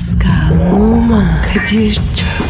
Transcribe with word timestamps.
Pascal, 0.00 0.72
Oman, 0.72 1.42
Kadir 1.42 1.94
çok 1.94 2.49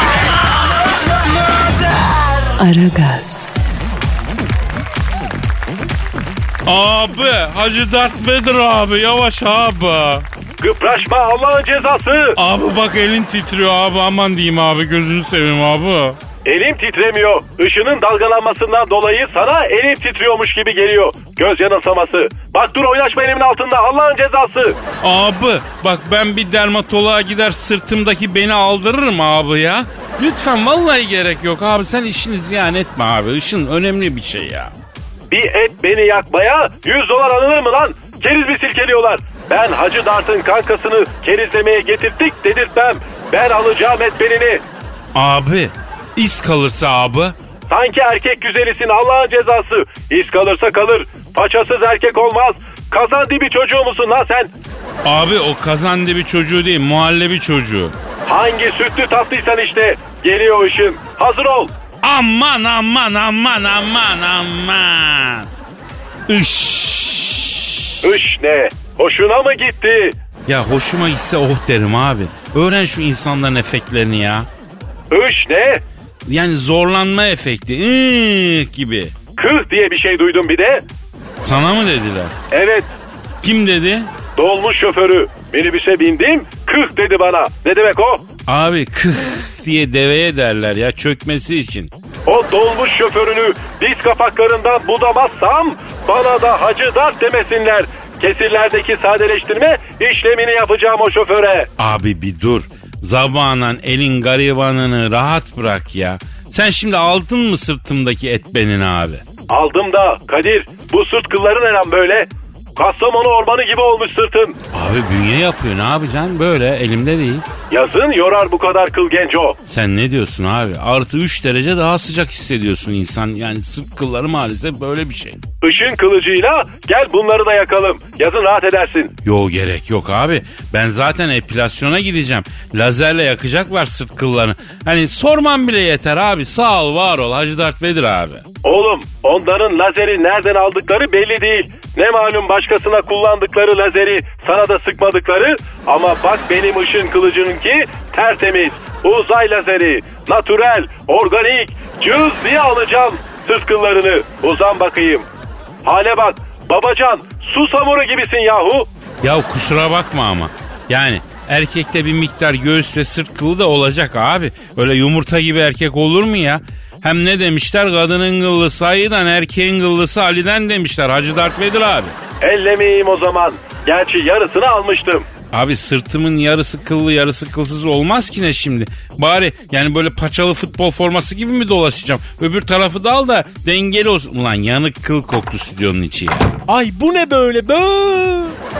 Aragaz, 2.61 3.53
Abi 6.67 7.31
Hacı 7.55 7.91
Dert 7.91 8.27
Vedir 8.27 8.55
abi 8.55 8.99
yavaş 8.99 9.43
abi. 9.43 10.21
Kıpraşma 10.61 11.17
Allah'ın 11.17 11.63
cezası. 11.63 12.33
Abi 12.37 12.63
bak 12.77 12.95
elin 12.95 13.23
titriyor 13.23 13.71
abi 13.73 13.99
aman 14.01 14.35
diyeyim 14.35 14.59
abi 14.59 14.83
gözünü 14.83 15.23
seveyim 15.23 15.61
abi. 15.61 16.13
Elim 16.45 16.77
titremiyor. 16.77 17.41
Işının 17.59 18.01
dalgalanmasından 18.01 18.89
dolayı 18.89 19.27
sana 19.27 19.65
elim 19.65 19.95
titriyormuş 19.95 20.53
gibi 20.53 20.73
geliyor. 20.75 21.13
Göz 21.35 21.59
yanılsaması. 21.59 22.27
Bak 22.53 22.75
dur 22.75 22.83
oynaşma 22.83 23.23
elimin 23.23 23.39
altında 23.41 23.77
Allah'ın 23.77 24.15
cezası. 24.15 24.73
Abi 25.03 25.59
bak 25.83 25.99
ben 26.11 26.37
bir 26.37 26.51
dermatoloğa 26.51 27.21
gider 27.21 27.51
sırtımdaki 27.51 28.35
beni 28.35 28.53
aldırırım 28.53 29.21
abi 29.21 29.59
ya. 29.59 29.83
Lütfen 30.21 30.65
vallahi 30.65 31.07
gerek 31.07 31.37
yok 31.43 31.61
abi 31.61 31.85
sen 31.85 32.03
işini 32.03 32.35
ziyan 32.37 32.75
etme 32.75 33.03
abi. 33.03 33.31
Işın 33.33 33.67
önemli 33.67 34.15
bir 34.15 34.21
şey 34.21 34.47
ya. 34.47 34.69
Bir 35.31 35.45
et 35.45 35.71
beni 35.83 36.01
yakmaya 36.07 36.69
100 36.85 37.09
dolar 37.09 37.29
alınır 37.29 37.59
mı 37.59 37.71
lan? 37.71 37.93
Keriz 38.23 38.47
mi 38.47 38.57
silkeliyorlar? 38.57 39.19
Ben 39.49 39.71
Hacı 39.71 40.05
Dart'ın 40.05 40.41
kankasını 40.41 41.05
kerizlemeye 41.23 41.81
getirttik 41.81 42.33
dedirtmem. 42.43 42.93
Ben 43.33 43.49
alacağım 43.49 44.01
et 44.01 44.13
benini. 44.19 44.59
Abi 45.15 45.69
iz 46.17 46.41
kalırsa 46.41 46.89
abi. 46.89 47.31
Sanki 47.69 47.99
erkek 48.11 48.41
güzelisin 48.41 48.89
Allah'ın 48.89 49.29
cezası. 49.29 49.85
İz 50.11 50.31
kalırsa 50.31 50.71
kalır. 50.71 51.05
Paçasız 51.35 51.83
erkek 51.83 52.17
olmaz. 52.17 52.55
Kazan 52.91 53.25
dibi 53.29 53.49
çocuğu 53.49 53.83
musun 53.83 54.09
lan 54.09 54.25
sen? 54.27 54.49
Abi 55.05 55.39
o 55.39 55.55
kazan 55.63 56.07
bir 56.07 56.23
çocuğu 56.23 56.65
değil 56.65 56.79
muhallebi 56.79 57.39
çocuğu. 57.39 57.89
Hangi 58.29 58.71
sütlü 58.77 59.07
tatlıysan 59.07 59.57
işte. 59.57 59.95
Geliyor 60.23 60.63
ışın. 60.63 60.95
Hazır 61.15 61.45
ol. 61.45 61.67
Aman 62.01 62.63
aman 62.63 63.13
aman 63.13 63.63
aman 63.63 64.21
aman. 64.21 65.45
Iş. 66.29 66.81
Iş 68.15 68.39
ne? 68.43 68.69
Hoşuna 68.97 69.37
mı 69.41 69.53
gitti? 69.53 70.09
Ya 70.47 70.63
hoşuma 70.63 71.09
gitse 71.09 71.37
oh 71.37 71.67
derim 71.67 71.95
abi. 71.95 72.23
Öğren 72.55 72.85
şu 72.85 73.01
insanların 73.01 73.55
efektlerini 73.55 74.21
ya. 74.23 74.43
Iş 75.29 75.47
ne? 75.49 75.75
Yani 76.29 76.51
zorlanma 76.57 77.27
efekti. 77.27 77.73
Iıık 77.75 78.73
gibi. 78.73 79.07
Kıh 79.35 79.69
diye 79.71 79.91
bir 79.91 79.97
şey 79.97 80.19
duydum 80.19 80.49
bir 80.49 80.57
de. 80.57 80.79
Sana 81.41 81.73
mı 81.73 81.85
dediler? 81.85 82.25
Evet 82.51 82.83
Kim 83.43 83.67
dedi? 83.67 83.99
dolmuş 84.37 84.77
şoförü. 84.77 85.27
Minibüse 85.53 85.99
bindim 85.99 86.43
kıh 86.65 86.97
dedi 86.97 87.15
bana. 87.19 87.43
Ne 87.65 87.75
demek 87.75 87.99
o? 87.99 88.15
Abi 88.47 88.85
kıh 88.85 89.09
diye 89.65 89.93
deveye 89.93 90.37
derler 90.37 90.75
ya 90.75 90.91
çökmesi 90.91 91.57
için. 91.57 91.89
O 92.27 92.43
dolmuş 92.51 92.89
şoförünü 92.97 93.53
diz 93.81 93.97
kapaklarından 93.97 94.87
budamazsam 94.87 95.75
bana 96.07 96.41
da 96.41 96.61
hacı 96.61 96.95
dert 96.95 97.21
demesinler. 97.21 97.85
Kesirlerdeki 98.21 98.97
sadeleştirme 99.01 99.77
işlemini 100.11 100.51
yapacağım 100.51 100.99
o 101.01 101.09
şoföre. 101.11 101.65
Abi 101.79 102.21
bir 102.21 102.39
dur. 102.41 102.61
Zabanan 103.01 103.79
elin 103.83 104.21
garibanını 104.21 105.11
rahat 105.11 105.57
bırak 105.57 105.95
ya. 105.95 106.17
Sen 106.49 106.69
şimdi 106.69 106.97
aldın 106.97 107.39
mı 107.39 107.57
sırtımdaki 107.57 108.29
et 108.29 108.45
benin 108.55 108.81
abi? 108.81 109.15
Aldım 109.49 109.93
da 109.93 110.17
Kadir 110.27 110.65
bu 110.93 111.05
sırt 111.05 111.27
kılları 111.29 111.59
ne 111.65 111.73
lan 111.73 111.91
böyle? 111.91 112.27
Kastamonu 112.75 113.27
ormanı 113.27 113.63
gibi 113.63 113.81
olmuş 113.81 114.11
sırtın. 114.11 114.55
Abi 114.75 114.97
bünye 115.13 115.37
yapıyor 115.39 115.77
ne 115.77 115.81
yapacaksın 115.89 116.39
böyle 116.39 116.75
elimde 116.75 117.17
değil. 117.17 117.39
Yazın 117.71 118.11
yorar 118.11 118.51
bu 118.51 118.57
kadar 118.57 118.89
kıl 118.91 119.09
genco. 119.09 119.55
Sen 119.65 119.97
ne 119.97 120.11
diyorsun 120.11 120.43
abi? 120.45 120.75
Artı 120.79 121.17
3 121.17 121.43
derece 121.45 121.77
daha 121.77 121.97
sıcak 121.97 122.29
hissediyorsun 122.29 122.91
insan. 122.93 123.27
Yani 123.27 123.61
sırt 123.61 123.95
kılları 123.95 124.27
maalesef 124.29 124.73
böyle 124.81 125.09
bir 125.09 125.13
şey. 125.15 125.33
Işın 125.69 125.95
kılıcıyla 125.95 126.63
gel 126.87 127.05
bunları 127.13 127.45
da 127.45 127.53
yakalım. 127.53 127.99
Yazın 128.19 128.43
rahat 128.43 128.63
edersin. 128.63 129.11
Yo 129.25 129.49
gerek 129.49 129.89
yok 129.89 130.09
abi. 130.09 130.41
Ben 130.73 130.87
zaten 130.87 131.29
epilasyona 131.29 131.99
gideceğim. 131.99 132.43
Lazerle 132.75 133.23
yakacaklar 133.23 133.85
sırt 133.85 134.15
kıllarını. 134.15 134.55
Hani 134.85 135.07
sormam 135.07 135.67
bile 135.67 135.81
yeter 135.81 136.17
abi. 136.17 136.45
Sağ 136.45 136.83
ol 136.83 136.95
var 136.95 137.17
ol 137.17 137.33
Hacı 137.33 137.57
Dert 137.57 137.81
Vedir 137.81 138.03
abi. 138.03 138.33
Oğlum 138.63 139.01
onların 139.23 139.79
lazeri 139.79 140.23
nereden 140.23 140.55
aldıkları 140.55 141.11
belli 141.11 141.41
değil. 141.41 141.71
Ne 141.97 142.09
malum 142.09 142.49
başkasına 142.49 143.01
kullandıkları 143.01 143.77
lazeri 143.77 144.19
sana 144.45 144.69
da 144.69 144.79
sıkmadıkları 144.79 145.57
ama 145.87 146.15
bak 146.23 146.39
benim 146.49 146.77
ışın 146.79 147.07
kılıcınınki 147.07 147.85
tertemiz. 148.15 148.71
Uzay 149.03 149.49
lazeri, 149.49 150.01
natürel, 150.29 150.85
organik, 151.07 151.69
cız 152.01 152.31
diye 152.43 152.59
alacağım 152.59 153.13
sırt 153.47 153.65
kıllarını. 153.65 154.23
Uzan 154.43 154.79
bakayım. 154.79 155.21
Hale 155.83 156.17
bak 156.17 156.35
babacan 156.69 157.21
su 157.41 157.67
samuru 157.67 158.03
gibisin 158.03 158.37
yahu. 158.47 158.85
Ya 159.23 159.41
kusura 159.41 159.91
bakma 159.91 160.27
ama. 160.27 160.49
Yani 160.89 161.21
erkekte 161.49 162.05
bir 162.05 162.13
miktar 162.13 162.53
göğüs 162.53 162.97
ve 162.97 163.03
sırt 163.03 163.33
kılı 163.37 163.59
da 163.59 163.67
olacak 163.67 164.15
abi. 164.15 164.51
Öyle 164.77 164.93
yumurta 164.95 165.39
gibi 165.39 165.59
erkek 165.59 165.95
olur 165.95 166.23
mu 166.23 166.37
ya? 166.37 166.61
Hem 167.01 167.25
ne 167.25 167.39
demişler 167.39 167.91
kadının 167.91 168.41
kıllısı 168.41 168.85
ayıdan 168.87 169.27
erkeğin 169.27 169.79
kıllısı 169.79 170.21
Ali'den 170.23 170.69
demişler 170.69 171.09
Hacı 171.09 171.35
Dert 171.35 171.59
Vedir 171.59 171.81
abi. 171.81 172.07
Ellemeyeyim 172.41 173.07
o 173.07 173.17
zaman. 173.17 173.53
Gerçi 173.85 174.17
yarısını 174.23 174.67
almıştım. 174.67 175.23
Abi 175.53 175.75
sırtımın 175.77 176.37
yarısı 176.37 176.83
kıllı 176.83 177.13
yarısı 177.13 177.51
kılsız 177.51 177.85
olmaz 177.85 178.29
ki 178.29 178.41
ne 178.41 178.53
şimdi? 178.53 178.85
Bari 179.17 179.53
yani 179.71 179.95
böyle 179.95 180.09
paçalı 180.09 180.53
futbol 180.53 180.91
forması 180.91 181.35
gibi 181.35 181.53
mi 181.53 181.67
dolaşacağım? 181.67 182.21
Öbür 182.41 182.61
tarafı 182.61 183.03
da 183.03 183.11
al 183.11 183.27
da 183.27 183.43
dengeli 183.65 184.09
olsun. 184.09 184.35
Ulan 184.35 184.53
yanık 184.53 185.03
kıl 185.03 185.21
koktu 185.21 185.57
stüdyonun 185.57 186.01
içi 186.01 186.25
ya. 186.25 186.31
Ay 186.67 186.89
bu 186.99 187.13
ne 187.13 187.31
böyle 187.31 187.67
bö? 187.67 187.79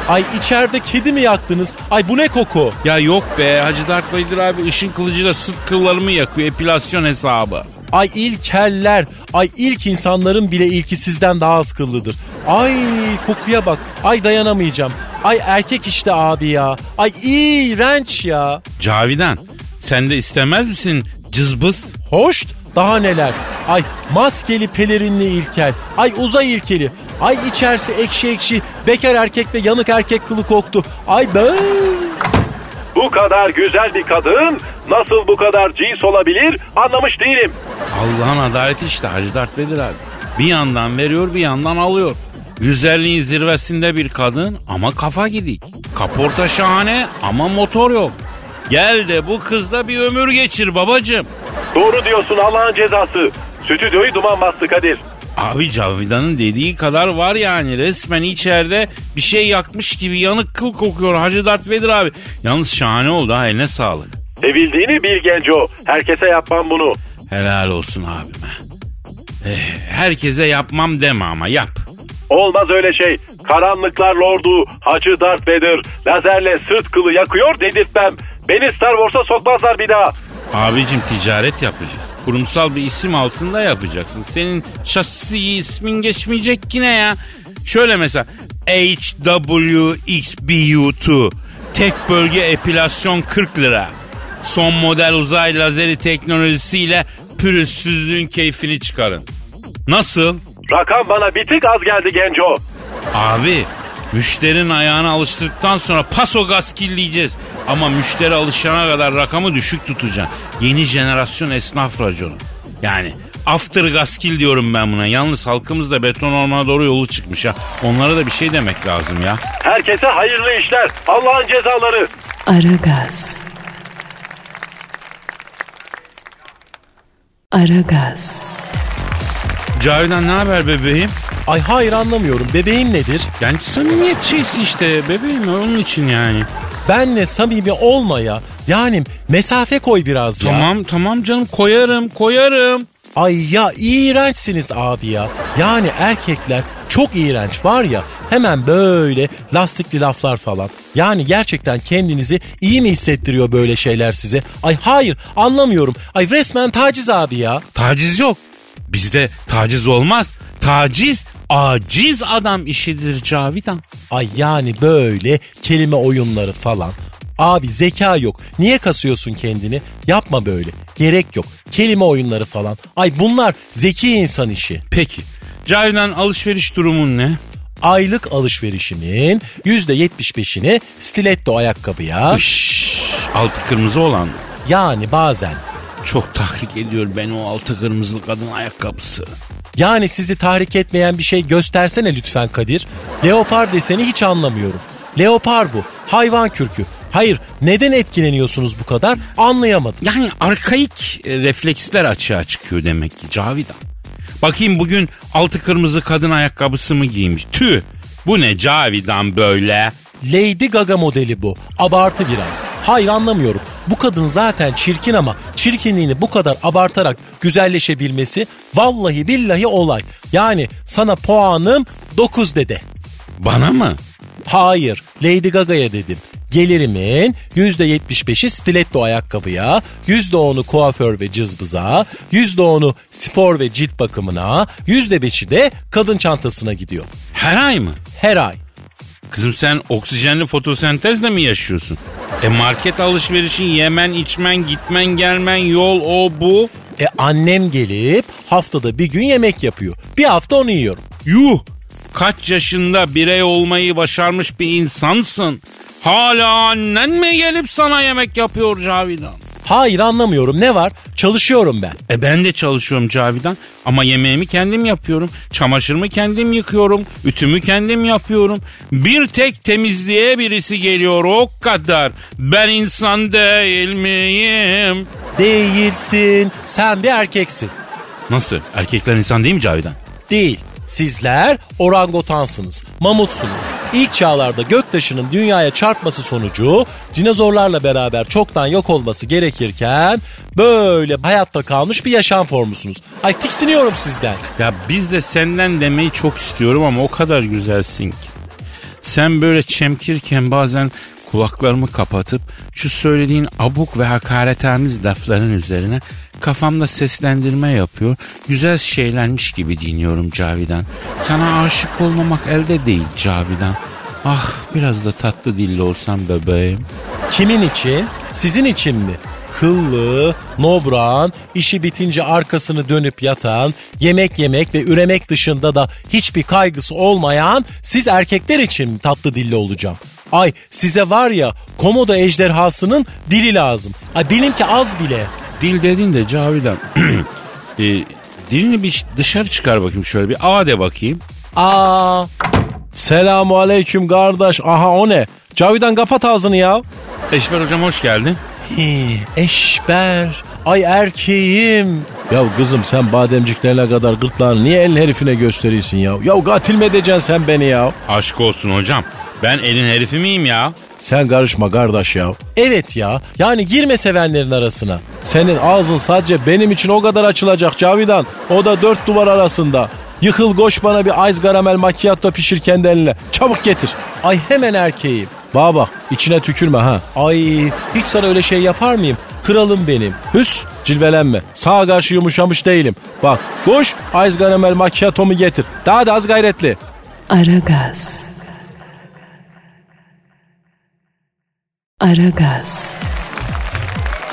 Ay 0.10 0.24
içeride 0.38 0.80
kedi 0.80 1.14
mi 1.14 1.22
yaktınız? 1.22 1.76
Ay 1.92 2.10
bu 2.10 2.18
ne 2.18 2.28
koku? 2.28 2.72
Ya 2.86 3.00
yok 3.00 3.24
be 3.40 3.60
Hacı 3.60 3.88
Dert 3.88 4.14
Vedir 4.14 4.38
abi 4.38 4.68
ışın 4.68 4.90
kılıcıyla 4.92 5.34
sırt 5.34 5.66
kıllarımı 5.70 6.12
yakıyor 6.12 6.48
epilasyon 6.48 7.06
hesabı. 7.06 7.64
Ay 7.92 8.10
ilkeller. 8.16 9.06
Ay 9.34 9.50
ilk 9.58 9.88
insanların 9.88 10.52
bile 10.52 10.68
ilki 10.68 10.98
sizden 10.98 11.42
daha 11.42 11.54
az 11.54 11.74
kıllıdır. 11.74 12.16
Ay 12.48 12.74
kokuya 13.28 13.66
bak. 13.66 13.80
Ay 14.04 14.24
dayanamayacağım. 14.24 14.94
Ay 15.24 15.40
erkek 15.46 15.88
işte 15.88 16.14
abi 16.14 16.48
ya. 16.48 16.76
Ay 16.98 17.12
iğrenç 17.24 18.26
ya. 18.26 18.62
Cavidan 18.80 19.38
sen 19.80 20.10
de 20.10 20.18
istemez 20.18 20.68
misin 20.68 21.04
cızbız? 21.32 21.94
Hoş 22.10 22.46
daha 22.76 22.98
neler. 22.98 23.34
Ay 23.68 23.84
maskeli 24.14 24.68
pelerinli 24.68 25.24
ilkel. 25.24 25.74
Ay 25.98 26.14
uzay 26.18 26.54
ilkeli. 26.54 26.92
Ay 27.22 27.38
içerisi 27.50 27.92
ekşi 27.92 28.28
ekşi. 28.30 28.62
Bekar 28.88 29.16
erkekle 29.16 29.60
yanık 29.60 29.90
erkek 29.90 30.28
kılı 30.28 30.46
koktu. 30.46 30.84
Ay 31.08 31.36
be. 31.36 31.42
Bu 33.02 33.10
kadar 33.10 33.50
güzel 33.50 33.94
bir 33.94 34.04
kadın 34.04 34.60
nasıl 34.90 35.28
bu 35.28 35.36
kadar 35.36 35.72
cins 35.74 36.04
olabilir 36.04 36.60
anlamış 36.76 37.20
değilim. 37.20 37.52
Allah'ın 38.00 38.52
adaleti 38.52 38.86
işte 38.86 39.08
Hacı 39.08 39.34
Dert 39.34 39.58
Vedir 39.58 39.78
abi. 39.78 39.94
Bir 40.40 40.46
yandan 40.46 40.98
veriyor 40.98 41.34
bir 41.34 41.40
yandan 41.40 41.78
alıyor. 41.78 42.12
Güzelliğin 42.60 43.24
zirvesinde 43.24 43.96
bir 43.96 44.10
kadın 44.10 44.58
ama 44.68 44.92
kafa 44.92 45.28
gidik. 45.28 45.64
Kaporta 45.96 46.48
şahane 46.48 47.08
ama 47.22 47.48
motor 47.48 47.92
yok. 47.92 48.12
Gel 48.70 49.08
de 49.08 49.28
bu 49.28 49.40
kızla 49.40 49.88
bir 49.88 50.00
ömür 50.00 50.32
geçir 50.32 50.76
babacım. 50.76 51.28
Doğru 51.76 52.06
diyorsun 52.06 52.38
Allah'ın 52.38 52.74
cezası. 52.74 53.32
Stüdyoyu 53.64 54.14
duman 54.14 54.42
bastı 54.42 54.68
Kadir. 54.68 55.00
Abi 55.38 55.72
Cavidan'ın 55.72 56.38
dediği 56.38 56.76
kadar 56.76 57.08
var 57.08 57.36
yani 57.36 57.78
resmen 57.78 58.24
içeride 58.24 58.88
bir 59.16 59.22
şey 59.22 59.48
yakmış 59.48 59.96
gibi 59.96 60.20
yanık 60.20 60.54
kıl 60.54 60.74
kokuyor 60.74 61.16
Hacı 61.16 61.46
Dert 61.46 61.70
Vedir 61.70 61.90
abi. 61.90 62.12
Yalnız 62.44 62.74
şahane 62.76 63.10
oldu 63.12 63.34
ha 63.34 63.48
eline 63.48 63.68
sağlık. 63.68 64.10
Sevildiğini 64.42 65.04
bil 65.04 65.24
genco. 65.24 65.68
Herkese 65.86 66.28
yapmam 66.28 66.70
bunu. 66.70 66.94
Helal 67.30 67.70
olsun 67.70 68.04
abime. 68.04 68.52
Eh, 69.46 69.78
herkese 69.90 70.46
yapmam 70.46 71.00
deme 71.00 71.26
ama 71.26 71.48
yap. 71.48 71.70
Olmaz 72.30 72.70
öyle 72.70 72.94
şey. 72.94 73.18
Karanlıklar 73.44 74.16
lordu 74.16 74.66
Hacı 74.82 75.20
Darth 75.20 75.42
Vader 75.42 75.82
lazerle 76.08 76.58
sırt 76.58 76.92
kılı 76.92 77.14
yakıyor 77.14 77.60
dedirtmem. 77.60 78.12
Beni 78.50 78.72
Star 78.74 78.92
Wars'a 78.96 79.24
sokmazlar 79.24 79.80
bir 79.80 79.88
daha. 79.90 80.12
Abicim 80.54 81.00
ticaret 81.02 81.62
yapacağız. 81.62 82.11
Kurumsal 82.26 82.76
bir 82.76 82.84
isim 82.84 83.16
altında 83.16 83.62
yapacaksın. 83.62 84.24
Senin 84.30 84.64
şahsi 84.84 85.40
ismin 85.40 86.02
geçmeyecek 86.02 86.60
yine 86.74 86.94
ya. 86.94 87.16
Şöyle 87.66 87.98
mesela 87.98 88.26
HWXBU2 88.68 91.32
tek 91.74 91.94
bölge 92.10 92.40
epilasyon 92.40 93.22
40 93.22 93.60
lira. 93.60 93.90
Son 94.44 94.74
model 94.74 95.14
uzay 95.14 95.56
lazeri 95.56 95.98
teknolojisiyle 95.98 97.06
pürüzsüzlüğün 97.38 98.28
keyfini 98.28 98.80
çıkarın. 98.80 99.24
Nasıl? 99.88 100.38
Rakam 100.72 101.10
bana 101.10 101.36
bir 101.36 101.48
tık 101.48 101.66
az 101.66 101.84
geldi 101.84 102.14
Genco. 102.14 102.56
Abi 103.14 103.66
müşterinin 104.14 104.70
ayağına 104.70 105.12
alıştırdıktan 105.12 105.78
sonra 105.78 106.04
paso 106.04 106.48
gaz 106.48 106.74
kirleyeceğiz. 106.74 107.36
Ama 107.68 107.90
müşteri 107.90 108.34
alışana 108.34 108.88
kadar 108.88 109.14
rakamı 109.14 109.56
düşük 109.56 109.86
tutacaksın. 109.86 110.36
Yeni 110.62 110.84
jenerasyon 110.84 111.52
esnaf 111.52 112.02
raconu. 112.02 112.34
Yani 112.82 113.14
after 113.46 113.84
gaskill 113.84 114.40
diyorum 114.40 114.74
ben 114.74 114.94
buna. 114.94 115.08
Yalnız 115.08 115.48
halkımız 115.48 115.92
da 115.92 116.04
beton 116.04 116.34
ormana 116.34 116.68
doğru 116.68 116.86
yolu 116.86 117.08
çıkmış 117.08 117.46
ha. 117.46 117.56
Onlara 117.84 118.18
da 118.18 118.26
bir 118.26 118.32
şey 118.32 118.52
demek 118.52 118.88
lazım 118.88 119.22
ya. 119.26 119.36
Herkese 119.64 120.08
hayırlı 120.08 120.54
işler. 120.60 120.90
Allah'ın 121.08 121.48
cezaları. 121.48 122.08
Aragaz. 122.48 123.38
Aragaz. 127.52 128.44
Cavidan 129.84 130.28
ne 130.28 130.32
haber 130.32 130.68
bebeğim? 130.68 131.10
Ay 131.48 131.60
hayır 131.60 131.94
anlamıyorum. 131.94 132.48
Bebeğim 132.54 132.94
nedir? 132.94 133.22
Yani 133.42 133.58
samimiyet 133.58 134.24
şeysi 134.24 134.62
işte 134.62 135.02
bebeğim 135.10 135.48
onun 135.48 135.78
için 135.78 136.08
yani. 136.08 136.44
Benle 136.90 137.26
samimi 137.26 137.72
olmaya. 137.72 138.42
Yani 138.68 139.04
mesafe 139.30 139.80
koy 139.80 140.06
biraz 140.06 140.44
ya. 140.44 140.52
Tamam 140.52 140.84
tamam 140.84 141.24
canım 141.24 141.46
koyarım 141.46 142.10
koyarım. 142.10 142.88
Ay 143.16 143.54
ya 143.54 143.72
iğrençsiniz 143.78 144.72
abi 144.76 145.08
ya. 145.08 145.28
Yani 145.60 145.90
erkekler 146.00 146.64
çok 146.90 147.10
iğrenç 147.16 147.66
var 147.66 147.84
ya 147.84 148.04
hemen 148.30 148.68
böyle 148.68 149.28
lastikli 149.54 150.00
laflar 150.00 150.38
falan. 150.38 150.70
Yani 150.96 151.26
gerçekten 151.26 151.80
kendinizi 151.80 152.40
iyi 152.62 152.82
mi 152.82 152.92
hissettiriyor 152.92 153.52
böyle 153.52 153.76
şeyler 153.76 154.12
size? 154.12 154.44
Ay 154.64 154.78
hayır 154.82 155.18
anlamıyorum. 155.36 155.96
Ay 156.14 156.30
resmen 156.30 156.72
taciz 156.72 157.10
abi 157.10 157.36
ya. 157.36 157.62
Taciz 157.74 158.20
yok. 158.20 158.38
Bizde 158.88 159.30
taciz 159.48 159.88
olmaz. 159.88 160.34
Taciz 160.62 161.26
aciz 161.52 162.24
adam 162.24 162.68
işidir 162.68 163.24
Cavidan. 163.24 163.82
Ay 164.12 164.28
yani 164.38 164.76
böyle 164.82 165.40
kelime 165.62 165.96
oyunları 165.96 166.52
falan. 166.52 166.92
Abi 167.38 167.68
zeka 167.68 168.18
yok. 168.18 168.40
Niye 168.60 168.78
kasıyorsun 168.78 169.32
kendini? 169.34 169.82
Yapma 170.08 170.46
böyle. 170.46 170.72
Gerek 170.96 171.36
yok. 171.36 171.46
Kelime 171.72 172.04
oyunları 172.04 172.46
falan. 172.46 172.78
Ay 172.96 173.12
bunlar 173.20 173.56
zeki 173.74 174.12
insan 174.12 174.50
işi. 174.50 174.82
Peki. 174.92 175.22
Cavidan 175.66 176.12
alışveriş 176.12 176.76
durumun 176.76 177.18
ne? 177.18 177.32
Aylık 177.82 178.32
alışverişimin 178.32 179.42
%75'ini 179.66 180.82
stiletto 181.00 181.58
ayakkabıya 181.58 182.38
Şşş, 182.38 183.02
altı 183.36 183.62
kırmızı 183.64 184.00
olan. 184.02 184.30
yani 184.70 185.12
bazen 185.12 185.54
Çok 186.06 186.34
tahrik 186.34 186.78
ediyor 186.78 187.08
beni 187.18 187.34
o 187.34 187.48
altı 187.48 187.80
kırmızılı 187.80 188.26
kadın 188.26 188.52
ayakkabısı. 188.52 189.26
Yani 189.78 190.08
sizi 190.08 190.36
tahrik 190.36 190.76
etmeyen 190.76 191.18
bir 191.18 191.24
şey 191.24 191.48
göstersene 191.48 192.16
lütfen 192.16 192.48
Kadir. 192.48 192.88
Leopar 193.26 193.74
deseni 193.74 194.06
hiç 194.06 194.24
anlamıyorum. 194.24 194.80
Leopar 195.20 195.74
bu. 195.74 195.84
Hayvan 196.08 196.50
kürkü. 196.50 196.86
Hayır 197.12 197.40
neden 197.62 197.92
etkileniyorsunuz 197.92 198.80
bu 198.80 198.84
kadar 198.84 199.20
anlayamadım. 199.38 200.00
Yani 200.02 200.32
arkaik 200.40 201.22
e, 201.26 201.38
refleksler 201.40 202.06
açığa 202.06 202.44
çıkıyor 202.44 202.84
demek 202.84 203.12
ki 203.20 203.30
Cavidan. 203.30 203.76
Bakayım 204.42 204.80
bugün 204.80 205.10
altı 205.34 205.64
kırmızı 205.64 206.02
kadın 206.02 206.32
ayakkabısı 206.32 206.96
mı 206.96 207.06
giymiş? 207.06 207.46
Tüh 207.52 207.82
bu 208.26 208.42
ne 208.42 208.58
Cavidan 208.58 209.38
böyle? 209.38 209.92
Lady 210.24 210.68
Gaga 210.68 210.98
modeli 210.98 211.42
bu. 211.42 211.56
Abartı 211.78 212.28
biraz. 212.28 212.71
Hayır 212.84 213.08
anlamıyorum. 213.08 213.62
Bu 213.88 213.96
kadın 213.96 214.26
zaten 214.26 214.74
çirkin 214.74 215.14
ama 215.14 215.36
çirkinliğini 215.56 216.22
bu 216.22 216.30
kadar 216.30 216.58
abartarak 216.64 217.18
güzelleşebilmesi 217.42 218.48
vallahi 218.76 219.28
billahi 219.28 219.68
olay. 219.68 220.02
Yani 220.32 220.68
sana 220.86 221.16
puanım 221.16 221.86
9 222.18 222.56
dede. 222.56 222.82
Bana 223.40 223.72
mı? 223.72 223.96
Hayır 224.46 225.04
Lady 225.24 225.50
Gaga'ya 225.50 225.92
dedim. 225.92 226.18
Gelirimin 226.52 227.36
%75'i 227.56 228.50
stiletto 228.50 229.04
ayakkabıya, 229.04 229.82
%10'u 230.08 230.64
kuaför 230.64 231.20
ve 231.20 231.32
cızbıza, 231.32 232.06
%10'u 232.32 232.96
spor 233.12 233.60
ve 233.60 233.74
cilt 233.74 234.00
bakımına, 234.00 234.68
%5'i 234.88 235.50
de 235.50 235.72
kadın 235.92 236.18
çantasına 236.18 236.74
gidiyor. 236.74 237.06
Her 237.34 237.58
ay 237.58 237.80
mı? 237.80 237.92
Her 238.22 238.38
ay. 238.38 238.56
Kızım 239.32 239.54
sen 239.54 239.82
oksijenli 239.90 240.46
fotosentezle 240.46 241.30
mi 241.30 241.42
yaşıyorsun? 241.42 241.98
E 242.44 242.48
market 242.48 243.00
alışverişin 243.00 243.64
yemen, 243.68 244.14
içmen, 244.14 244.68
gitmen, 244.68 245.06
gelmen, 245.06 245.56
yol 245.56 246.02
o 246.06 246.32
bu. 246.42 246.70
E 247.00 247.06
annem 247.18 247.72
gelip 247.72 248.26
haftada 248.50 248.98
bir 248.98 249.06
gün 249.06 249.24
yemek 249.24 249.64
yapıyor. 249.64 249.96
Bir 250.18 250.24
hafta 250.24 250.56
onu 250.56 250.72
yiyorum. 250.72 251.04
Yuh! 251.26 251.60
Kaç 252.14 252.50
yaşında 252.50 253.16
birey 253.16 253.44
olmayı 253.44 253.96
başarmış 253.96 254.60
bir 254.60 254.82
insansın. 254.82 255.62
Hala 256.02 256.48
annen 256.48 257.10
mi 257.10 257.38
gelip 257.38 257.70
sana 257.70 258.02
yemek 258.02 258.38
yapıyor 258.38 258.82
Cavidan? 258.82 259.36
Hayır 259.66 260.00
anlamıyorum 260.00 260.60
ne 260.60 260.76
var? 260.76 260.92
Çalışıyorum 261.16 261.82
ben. 261.82 261.94
E 262.16 262.22
ben 262.22 262.44
de 262.46 262.52
çalışıyorum 262.52 263.08
Cavidan 263.08 263.58
ama 263.86 264.04
yemeğimi 264.04 264.48
kendim 264.48 264.86
yapıyorum. 264.86 265.30
Çamaşırımı 265.52 266.10
kendim 266.10 266.52
yıkıyorum. 266.52 267.02
Ütümü 267.26 267.62
kendim 267.62 268.06
yapıyorum. 268.06 268.60
Bir 268.92 269.28
tek 269.28 269.64
temizliğe 269.64 270.40
birisi 270.40 270.80
geliyor 270.80 271.24
o 271.24 271.50
kadar. 271.62 272.12
Ben 272.40 272.70
insan 272.70 273.34
değil 273.34 273.94
miyim? 273.94 275.08
Değilsin. 275.38 276.52
Sen 276.66 277.04
bir 277.04 277.08
erkeksin. 277.10 277.70
Nasıl? 278.30 278.60
Erkekler 278.76 279.16
insan 279.16 279.44
değil 279.44 279.56
mi 279.56 279.62
Cavidan? 279.62 279.94
Değil. 280.30 280.60
Sizler 280.86 281.58
orangotansınız, 281.80 282.84
mamutsunuz. 283.00 283.62
İlk 283.94 284.14
çağlarda 284.14 284.62
göktaşının 284.62 285.32
dünyaya 285.32 285.72
çarpması 285.72 286.24
sonucu 286.24 286.86
dinozorlarla 287.16 287.84
beraber 287.84 288.26
çoktan 288.28 288.68
yok 288.68 288.90
olması 288.90 289.26
gerekirken 289.26 290.22
böyle 290.58 291.16
hayatta 291.16 291.62
kalmış 291.62 292.06
bir 292.06 292.12
yaşam 292.12 292.48
formusunuz. 292.48 292.98
Ay 293.24 293.34
tiksiniyorum 293.34 293.94
sizden. 293.96 294.36
Ya 294.60 294.74
biz 294.90 295.12
de 295.12 295.22
senden 295.22 295.82
demeyi 295.82 296.12
çok 296.12 296.38
istiyorum 296.38 296.84
ama 296.84 297.04
o 297.04 297.08
kadar 297.08 297.42
güzelsin 297.42 298.10
ki. 298.12 298.32
Sen 299.02 299.42
böyle 299.42 299.64
çemkirken 299.64 300.52
bazen 300.52 300.92
kulaklarımı 301.32 301.88
kapatıp 301.88 302.42
şu 302.76 302.90
söylediğin 302.90 303.48
abuk 303.60 303.98
ve 303.98 304.06
hakaretamiz 304.06 305.06
lafların 305.06 305.52
üzerine 305.52 306.00
kafamda 306.40 306.88
seslendirme 306.88 307.72
yapıyor. 307.72 308.16
Güzel 308.48 308.78
şeylermiş 308.78 309.52
gibi 309.52 309.80
dinliyorum 309.80 310.30
Cavidan. 310.30 310.84
Sana 311.22 311.62
aşık 311.62 312.02
olmamak 312.02 312.48
elde 312.48 312.86
değil 312.86 313.04
Cavidan. 313.18 313.76
Ah 314.26 314.52
biraz 314.76 315.06
da 315.06 315.12
tatlı 315.12 315.58
dilli 315.58 315.82
olsam 315.82 316.20
bebeğim. 316.30 316.80
Kimin 317.32 317.62
için? 317.62 318.06
Sizin 318.32 318.66
için 318.66 318.96
mi? 318.96 319.14
Kıllı, 319.60 320.36
nobran, 320.58 321.34
işi 321.56 321.84
bitince 321.84 322.24
arkasını 322.24 322.90
dönüp 322.90 323.24
yatan, 323.24 323.74
yemek 324.00 324.40
yemek 324.40 324.74
ve 324.74 324.82
üremek 324.84 325.30
dışında 325.30 325.76
da 325.76 325.90
hiçbir 326.10 326.44
kaygısı 326.44 326.96
olmayan 326.96 327.66
siz 327.84 328.08
erkekler 328.08 328.60
için 328.60 328.98
tatlı 328.98 329.36
dilli 329.36 329.56
olacağım? 329.56 329.98
Ay 330.32 330.54
size 330.70 331.10
var 331.10 331.32
ya 331.32 331.54
komodo 331.78 332.16
ejderhasının 332.16 333.06
dili 333.30 333.54
lazım. 333.54 333.94
Ay 334.16 334.30
benimki 334.30 334.66
az 334.66 334.96
bile. 335.00 335.26
Dil 335.62 335.84
dedin 335.84 336.14
de 336.14 336.28
Cavidan. 336.28 336.78
e, 337.80 337.84
dilini 338.52 338.84
bir 338.84 339.06
dışarı 339.18 339.48
çıkar 339.50 339.84
bakayım 339.84 340.06
şöyle 340.06 340.30
bir 340.30 340.38
A 340.42 340.66
de 340.68 340.80
bakayım. 340.80 341.20
Aa. 341.56 342.26
Selamu 342.94 343.58
aleyküm 343.60 344.08
kardeş. 344.08 344.60
Aha 344.64 344.90
o 344.90 345.10
ne? 345.10 345.26
Cavidan 345.56 345.96
kapat 345.96 346.26
ağzını 346.26 346.56
ya. 346.58 346.82
Eşber 347.32 347.62
hocam 347.62 347.84
hoş 347.84 348.02
geldin. 348.02 348.38
Hii, 348.78 349.20
eşber. 349.38 350.44
Ay 350.66 350.84
erkeğim. 350.84 352.06
Ya 352.34 352.44
kızım 352.58 352.84
sen 352.84 353.12
bademciklerine 353.14 353.90
kadar 353.90 354.14
gırtlağını 354.14 354.64
niye 354.64 354.82
elin 354.82 354.96
herifine 354.96 355.34
gösteriyorsun 355.34 355.98
ya? 355.98 356.14
Ya 356.24 356.44
katil 356.44 356.76
mi 356.76 356.86
edeceksin 356.86 357.20
sen 357.28 357.48
beni 357.48 357.66
ya? 357.66 357.92
Aşk 358.08 358.42
olsun 358.42 358.72
hocam. 358.76 359.04
Ben 359.44 359.58
elin 359.58 359.88
herifi 359.88 360.20
miyim 360.20 360.46
ya? 360.46 360.74
Sen 361.00 361.28
karışma 361.28 361.70
kardeş 361.70 362.16
ya. 362.16 362.32
Evet 362.58 362.96
ya. 362.96 363.22
Yani 363.40 363.68
girme 363.68 363.98
sevenlerin 363.98 364.52
arasına. 364.52 365.00
Senin 365.24 365.58
ağzın 365.58 365.98
sadece 365.98 366.38
benim 366.48 366.72
için 366.72 366.90
o 366.90 367.02
kadar 367.02 367.24
açılacak 367.24 367.78
Cavidan. 367.78 368.26
O 368.50 368.66
da 368.66 368.82
dört 368.82 369.08
duvar 369.08 369.28
arasında. 369.28 369.90
Yıkıl 370.22 370.56
koş 370.56 370.84
bana 370.84 371.06
bir 371.06 371.30
ice 371.30 371.42
caramel 371.42 371.76
macchiato 371.76 372.32
pişir 372.32 372.60
kendi 372.60 372.88
eline. 372.88 373.16
Çabuk 373.32 373.64
getir. 373.64 373.90
Ay 374.24 374.40
hemen 374.48 374.74
erkeğim. 374.74 375.28
Bana 375.56 375.76
bak 375.76 375.90
içine 376.12 376.40
tükürme 376.40 376.78
ha. 376.78 377.02
Ay 377.16 377.38
hiç 377.96 378.06
sana 378.06 378.28
öyle 378.28 378.42
şey 378.42 378.60
yapar 378.62 378.96
mıyım? 378.96 379.18
Kralım 379.44 379.88
benim. 379.88 380.14
Hüs 380.34 380.64
cilvelenme. 380.86 381.42
Sağa 381.54 381.88
karşı 381.88 382.14
yumuşamış 382.14 382.66
değilim. 382.66 382.96
Bak 383.24 383.40
koş 383.66 383.96
Ice 384.28 384.40
Caramel 384.40 384.74
Macchiato'mu 384.74 385.34
getir. 385.34 385.66
Daha 385.86 386.06
da 386.06 386.14
az 386.14 386.28
gayretli. 386.28 386.78
Aragaz. 387.30 388.31
Aragaz. 392.02 392.94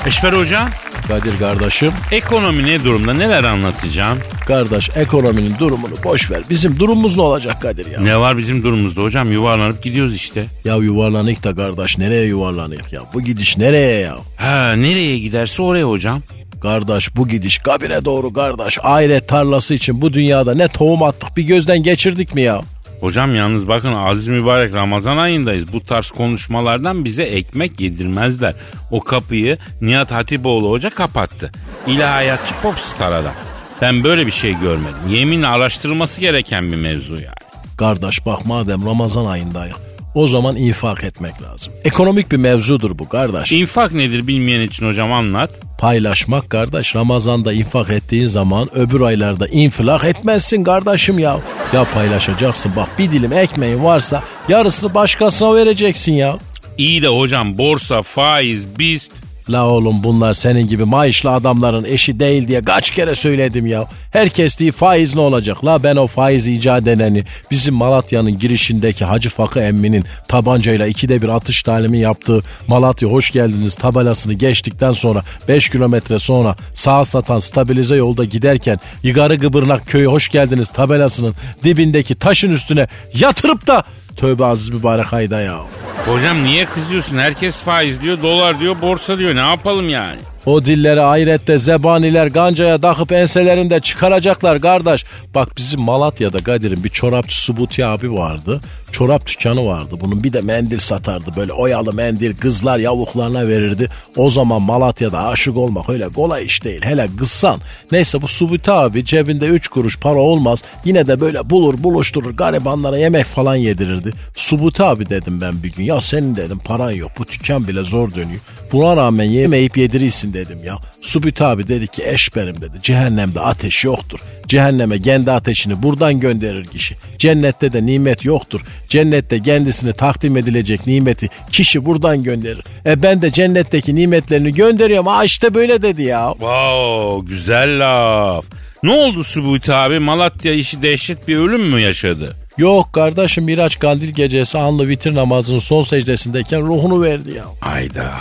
Eşber 0.05 0.33
hocam 0.33 0.69
Kadir 1.07 1.39
kardeşim. 1.39 1.91
ekonomi 2.11 2.67
ne 2.67 2.83
durumda 2.83 3.13
neler 3.13 3.43
anlatacağım? 3.43 4.19
Kardeş 4.47 4.89
ekonominin 4.95 5.55
durumunu 5.59 5.93
boş 6.03 6.31
ver. 6.31 6.41
Bizim 6.49 6.79
durumumuz 6.79 7.15
ne 7.17 7.21
olacak 7.21 7.61
Kadir 7.61 7.91
ya? 7.91 8.01
Ne 8.01 8.19
var 8.19 8.37
bizim 8.37 8.63
durumumuzda 8.63 9.01
hocam 9.01 9.31
yuvarlanıp 9.31 9.83
gidiyoruz 9.83 10.15
işte. 10.15 10.45
Ya 10.65 10.75
yuvarlanık 10.75 11.43
da 11.43 11.55
kardeş 11.55 11.97
nereye 11.97 12.25
yuvarlanık 12.25 12.93
ya? 12.93 13.01
Bu 13.13 13.21
gidiş 13.21 13.57
nereye 13.57 13.99
ya? 13.99 14.15
Ha 14.37 14.73
nereye 14.73 15.19
giderse 15.19 15.61
oraya 15.61 15.83
hocam. 15.89 16.21
Kardeş 16.61 17.15
bu 17.15 17.27
gidiş 17.27 17.57
kabire 17.57 18.05
doğru 18.05 18.33
kardeş. 18.33 18.77
Ahiret 18.83 19.27
tarlası 19.27 19.73
için 19.73 20.01
bu 20.01 20.13
dünyada 20.13 20.53
ne 20.55 20.67
tohum 20.67 21.03
attık 21.03 21.37
bir 21.37 21.43
gözden 21.43 21.83
geçirdik 21.83 22.35
mi 22.35 22.41
ya? 22.41 22.61
Hocam 23.01 23.35
yalnız 23.35 23.67
bakın 23.67 23.93
aziz 23.93 24.27
mübarek 24.27 24.75
Ramazan 24.75 25.17
ayındayız. 25.17 25.73
Bu 25.73 25.83
tarz 25.83 26.11
konuşmalardan 26.11 27.05
bize 27.05 27.23
ekmek 27.23 27.79
yedirmezler. 27.79 28.53
O 28.91 28.99
kapıyı 29.03 29.57
Nihat 29.81 30.11
Hatipoğlu 30.11 30.69
Hoca 30.69 30.89
kapattı. 30.89 31.51
İlahiyatçı 31.87 32.53
popstar 32.61 33.11
adam. 33.11 33.33
Ben 33.81 34.03
böyle 34.03 34.25
bir 34.25 34.31
şey 34.31 34.59
görmedim. 34.59 35.09
Yeminle 35.09 35.47
araştırılması 35.47 36.21
gereken 36.21 36.71
bir 36.71 36.77
mevzu 36.77 37.15
yani. 37.15 37.49
Kardeş 37.77 38.25
bak 38.25 38.45
madem 38.45 38.85
Ramazan 38.85 39.25
ayındayız. 39.25 39.88
O 40.19 40.27
zaman 40.27 40.55
infak 40.55 41.03
etmek 41.03 41.41
lazım. 41.41 41.73
Ekonomik 41.83 42.31
bir 42.31 42.37
mevzudur 42.37 42.99
bu 42.99 43.09
kardeş. 43.09 43.51
İnfak 43.51 43.93
nedir 43.93 44.27
bilmeyen 44.27 44.61
için 44.61 44.87
hocam 44.87 45.11
anlat. 45.11 45.51
Paylaşmak 45.79 46.49
kardeş. 46.49 46.95
Ramazanda 46.95 47.53
infak 47.53 47.89
ettiğin 47.89 48.27
zaman 48.27 48.67
öbür 48.75 49.01
aylarda 49.01 49.47
infilak 49.47 50.03
etmezsin 50.03 50.63
kardeşim 50.63 51.19
ya. 51.19 51.39
Ya 51.73 51.85
paylaşacaksın 51.93 52.71
bak 52.75 52.87
bir 52.99 53.11
dilim 53.11 53.33
ekmeğin 53.33 53.83
varsa 53.83 54.23
yarısını 54.49 54.93
başkasına 54.93 55.55
vereceksin 55.55 56.13
ya. 56.13 56.37
İyi 56.77 57.01
de 57.01 57.07
hocam 57.07 57.57
borsa, 57.57 58.01
faiz, 58.01 58.79
BIST 58.79 59.13
La 59.49 59.67
oğlum 59.67 60.03
bunlar 60.03 60.33
senin 60.33 60.67
gibi 60.67 60.85
maaşlı 60.85 61.31
adamların 61.31 61.83
eşi 61.83 62.19
değil 62.19 62.47
diye 62.47 62.61
kaç 62.61 62.91
kere 62.91 63.15
söyledim 63.15 63.65
ya. 63.65 63.85
Herkes 64.11 64.59
diye 64.59 64.71
faiz 64.71 65.15
ne 65.15 65.21
olacak? 65.21 65.65
La 65.65 65.83
ben 65.83 65.95
o 65.95 66.07
faiz 66.07 66.47
icat 66.47 66.87
edeni 66.87 67.23
bizim 67.51 67.75
Malatya'nın 67.75 68.39
girişindeki 68.39 69.05
Hacı 69.05 69.29
Fakı 69.29 69.59
emminin 69.59 70.05
tabancayla 70.27 70.87
ikide 70.87 71.21
bir 71.21 71.29
atış 71.29 71.63
talimi 71.63 71.99
yaptığı 71.99 72.41
Malatya 72.67 73.09
hoş 73.09 73.31
geldiniz 73.31 73.75
tabelasını 73.75 74.33
geçtikten 74.33 74.91
sonra 74.91 75.23
5 75.47 75.69
kilometre 75.69 76.19
sonra 76.19 76.55
sağ 76.75 77.05
satan 77.05 77.39
stabilize 77.39 77.95
yolda 77.95 78.23
giderken 78.23 78.79
Yıgarı 79.03 79.35
Gıbırnak 79.35 79.87
köyü 79.87 80.07
hoş 80.07 80.29
geldiniz 80.29 80.69
tabelasının 80.69 81.35
dibindeki 81.63 82.15
taşın 82.15 82.51
üstüne 82.51 82.87
yatırıp 83.13 83.67
da 83.67 83.83
tövbe 84.19 84.45
aziz 84.45 84.69
mübarek 84.69 85.13
ayda 85.13 85.41
ya. 85.41 85.59
Hocam 86.05 86.43
niye 86.43 86.65
kızıyorsun? 86.65 87.17
Herkes 87.17 87.61
faiz 87.61 88.01
diyor, 88.01 88.21
dolar 88.23 88.59
diyor, 88.59 88.75
borsa 88.81 89.17
diyor. 89.17 89.35
Ne 89.35 89.39
yapalım 89.49 89.89
yani? 89.89 90.17
O 90.45 90.65
dilleri 90.65 91.01
ahirette 91.01 91.59
zebaniler 91.59 92.27
gancaya 92.27 92.77
takıp 92.77 93.11
enselerinde 93.11 93.79
çıkaracaklar 93.79 94.61
kardeş. 94.61 95.05
Bak 95.35 95.57
bizim 95.57 95.81
Malatya'da 95.81 96.37
Kadir'in 96.37 96.83
bir 96.83 96.89
çorapçı 96.89 97.43
Subuti 97.43 97.85
abi 97.85 98.13
vardı. 98.13 98.61
Çorap 98.91 99.27
dükkanı 99.27 99.65
vardı. 99.65 99.95
Bunun 100.01 100.23
bir 100.23 100.33
de 100.33 100.41
mendil 100.41 100.79
satardı. 100.79 101.31
Böyle 101.35 101.53
oyalı 101.53 101.93
mendil 101.93 102.35
kızlar 102.35 102.79
yavuklarına 102.79 103.47
verirdi. 103.47 103.89
O 104.17 104.29
zaman 104.29 104.61
Malatya'da 104.61 105.27
aşık 105.27 105.57
olmak 105.57 105.89
öyle 105.89 106.09
kolay 106.09 106.45
iş 106.45 106.63
değil. 106.63 106.81
Hele 106.83 107.07
kızsan. 107.17 107.61
Neyse 107.91 108.21
bu 108.21 108.27
Subuti 108.27 108.71
abi 108.71 109.05
cebinde 109.05 109.45
3 109.45 109.67
kuruş 109.67 109.99
para 109.99 110.19
olmaz. 110.19 110.63
Yine 110.85 111.07
de 111.07 111.21
böyle 111.21 111.49
bulur 111.49 111.83
buluşturur 111.83 112.31
garibanlara 112.31 112.97
yemek 112.97 113.25
falan 113.25 113.55
yedirirdi. 113.55 114.11
Subuti 114.35 114.83
abi 114.83 115.09
dedim 115.09 115.41
ben 115.41 115.63
bir 115.63 115.71
gün. 115.73 115.83
Ya 115.83 116.01
senin 116.01 116.35
dedim 116.35 116.59
paran 116.63 116.91
yok. 116.91 117.11
Bu 117.19 117.27
dükkan 117.27 117.67
bile 117.67 117.83
zor 117.83 118.11
dönüyor. 118.11 118.41
Buna 118.71 118.97
rağmen 118.97 119.23
yemeyip 119.23 119.77
yedirirsin 119.77 120.33
dedim 120.33 120.59
ya. 120.65 120.77
Subüt 121.01 121.41
abi 121.41 121.67
dedi 121.67 121.87
ki 121.87 122.03
eşberim 122.05 122.61
dedi. 122.61 122.77
Cehennemde 122.83 123.39
ateş 123.39 123.85
yoktur. 123.85 124.19
Cehenneme 124.47 125.01
kendi 125.01 125.31
ateşini 125.31 125.83
buradan 125.83 126.19
gönderir 126.19 126.65
kişi. 126.65 126.95
Cennette 127.17 127.73
de 127.73 127.85
nimet 127.85 128.25
yoktur. 128.25 128.61
Cennette 128.89 129.43
kendisine 129.43 129.93
takdim 129.93 130.37
edilecek 130.37 130.87
nimeti 130.87 131.29
kişi 131.51 131.85
buradan 131.85 132.23
gönderir. 132.23 132.63
E 132.85 133.03
ben 133.03 133.21
de 133.21 133.31
cennetteki 133.31 133.95
nimetlerini 133.95 134.53
gönderiyorum. 134.53 135.07
Ha 135.07 135.23
işte 135.23 135.53
böyle 135.53 135.81
dedi 135.81 136.01
ya. 136.03 136.29
Wow, 136.31 137.27
güzel 137.27 137.79
laf. 137.79 138.45
Ne 138.83 138.91
oldu 138.91 139.23
Subuti 139.23 139.73
abi? 139.73 139.99
Malatya 139.99 140.53
işi 140.53 140.81
dehşet 140.81 141.27
bir 141.27 141.37
ölüm 141.37 141.69
mü 141.69 141.79
yaşadı? 141.79 142.35
Yok 142.57 142.93
kardeşim 142.93 143.43
Miraç 143.45 143.79
Kandil 143.79 144.09
gecesi 144.09 144.57
anlı 144.57 144.87
vitir 144.87 145.15
namazının 145.15 145.59
son 145.59 145.83
secdesindeyken 145.83 146.61
ruhunu 146.61 147.01
verdi 147.01 147.31
ya. 147.37 147.43
Ayda. 147.61 148.11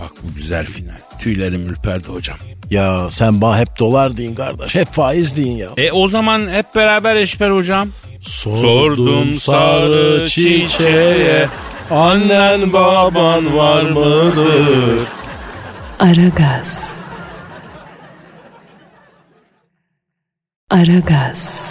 Bak 0.00 0.12
bu 0.22 0.34
güzel 0.34 0.66
final. 0.66 0.98
Tüylerim 1.18 1.68
ürperdi 1.68 2.08
hocam. 2.08 2.36
Ya 2.70 3.10
sen 3.10 3.40
bana 3.40 3.58
hep 3.58 3.78
dolar 3.78 4.16
deyin 4.16 4.34
kardeş. 4.34 4.74
Hep 4.74 4.92
faiz 4.92 5.36
deyin 5.36 5.56
ya. 5.56 5.68
E 5.76 5.92
o 5.92 6.08
zaman 6.08 6.50
hep 6.50 6.74
beraber 6.74 7.16
Eşber 7.16 7.50
hocam. 7.50 7.88
Sordum 8.26 9.34
sarı 9.34 10.28
çiçeğe 10.28 11.48
annen 11.90 12.72
baban 12.72 13.56
var 13.56 13.82
mıdır? 13.82 15.06
Aragaz. 16.00 16.96
Aragaz. 20.70 21.70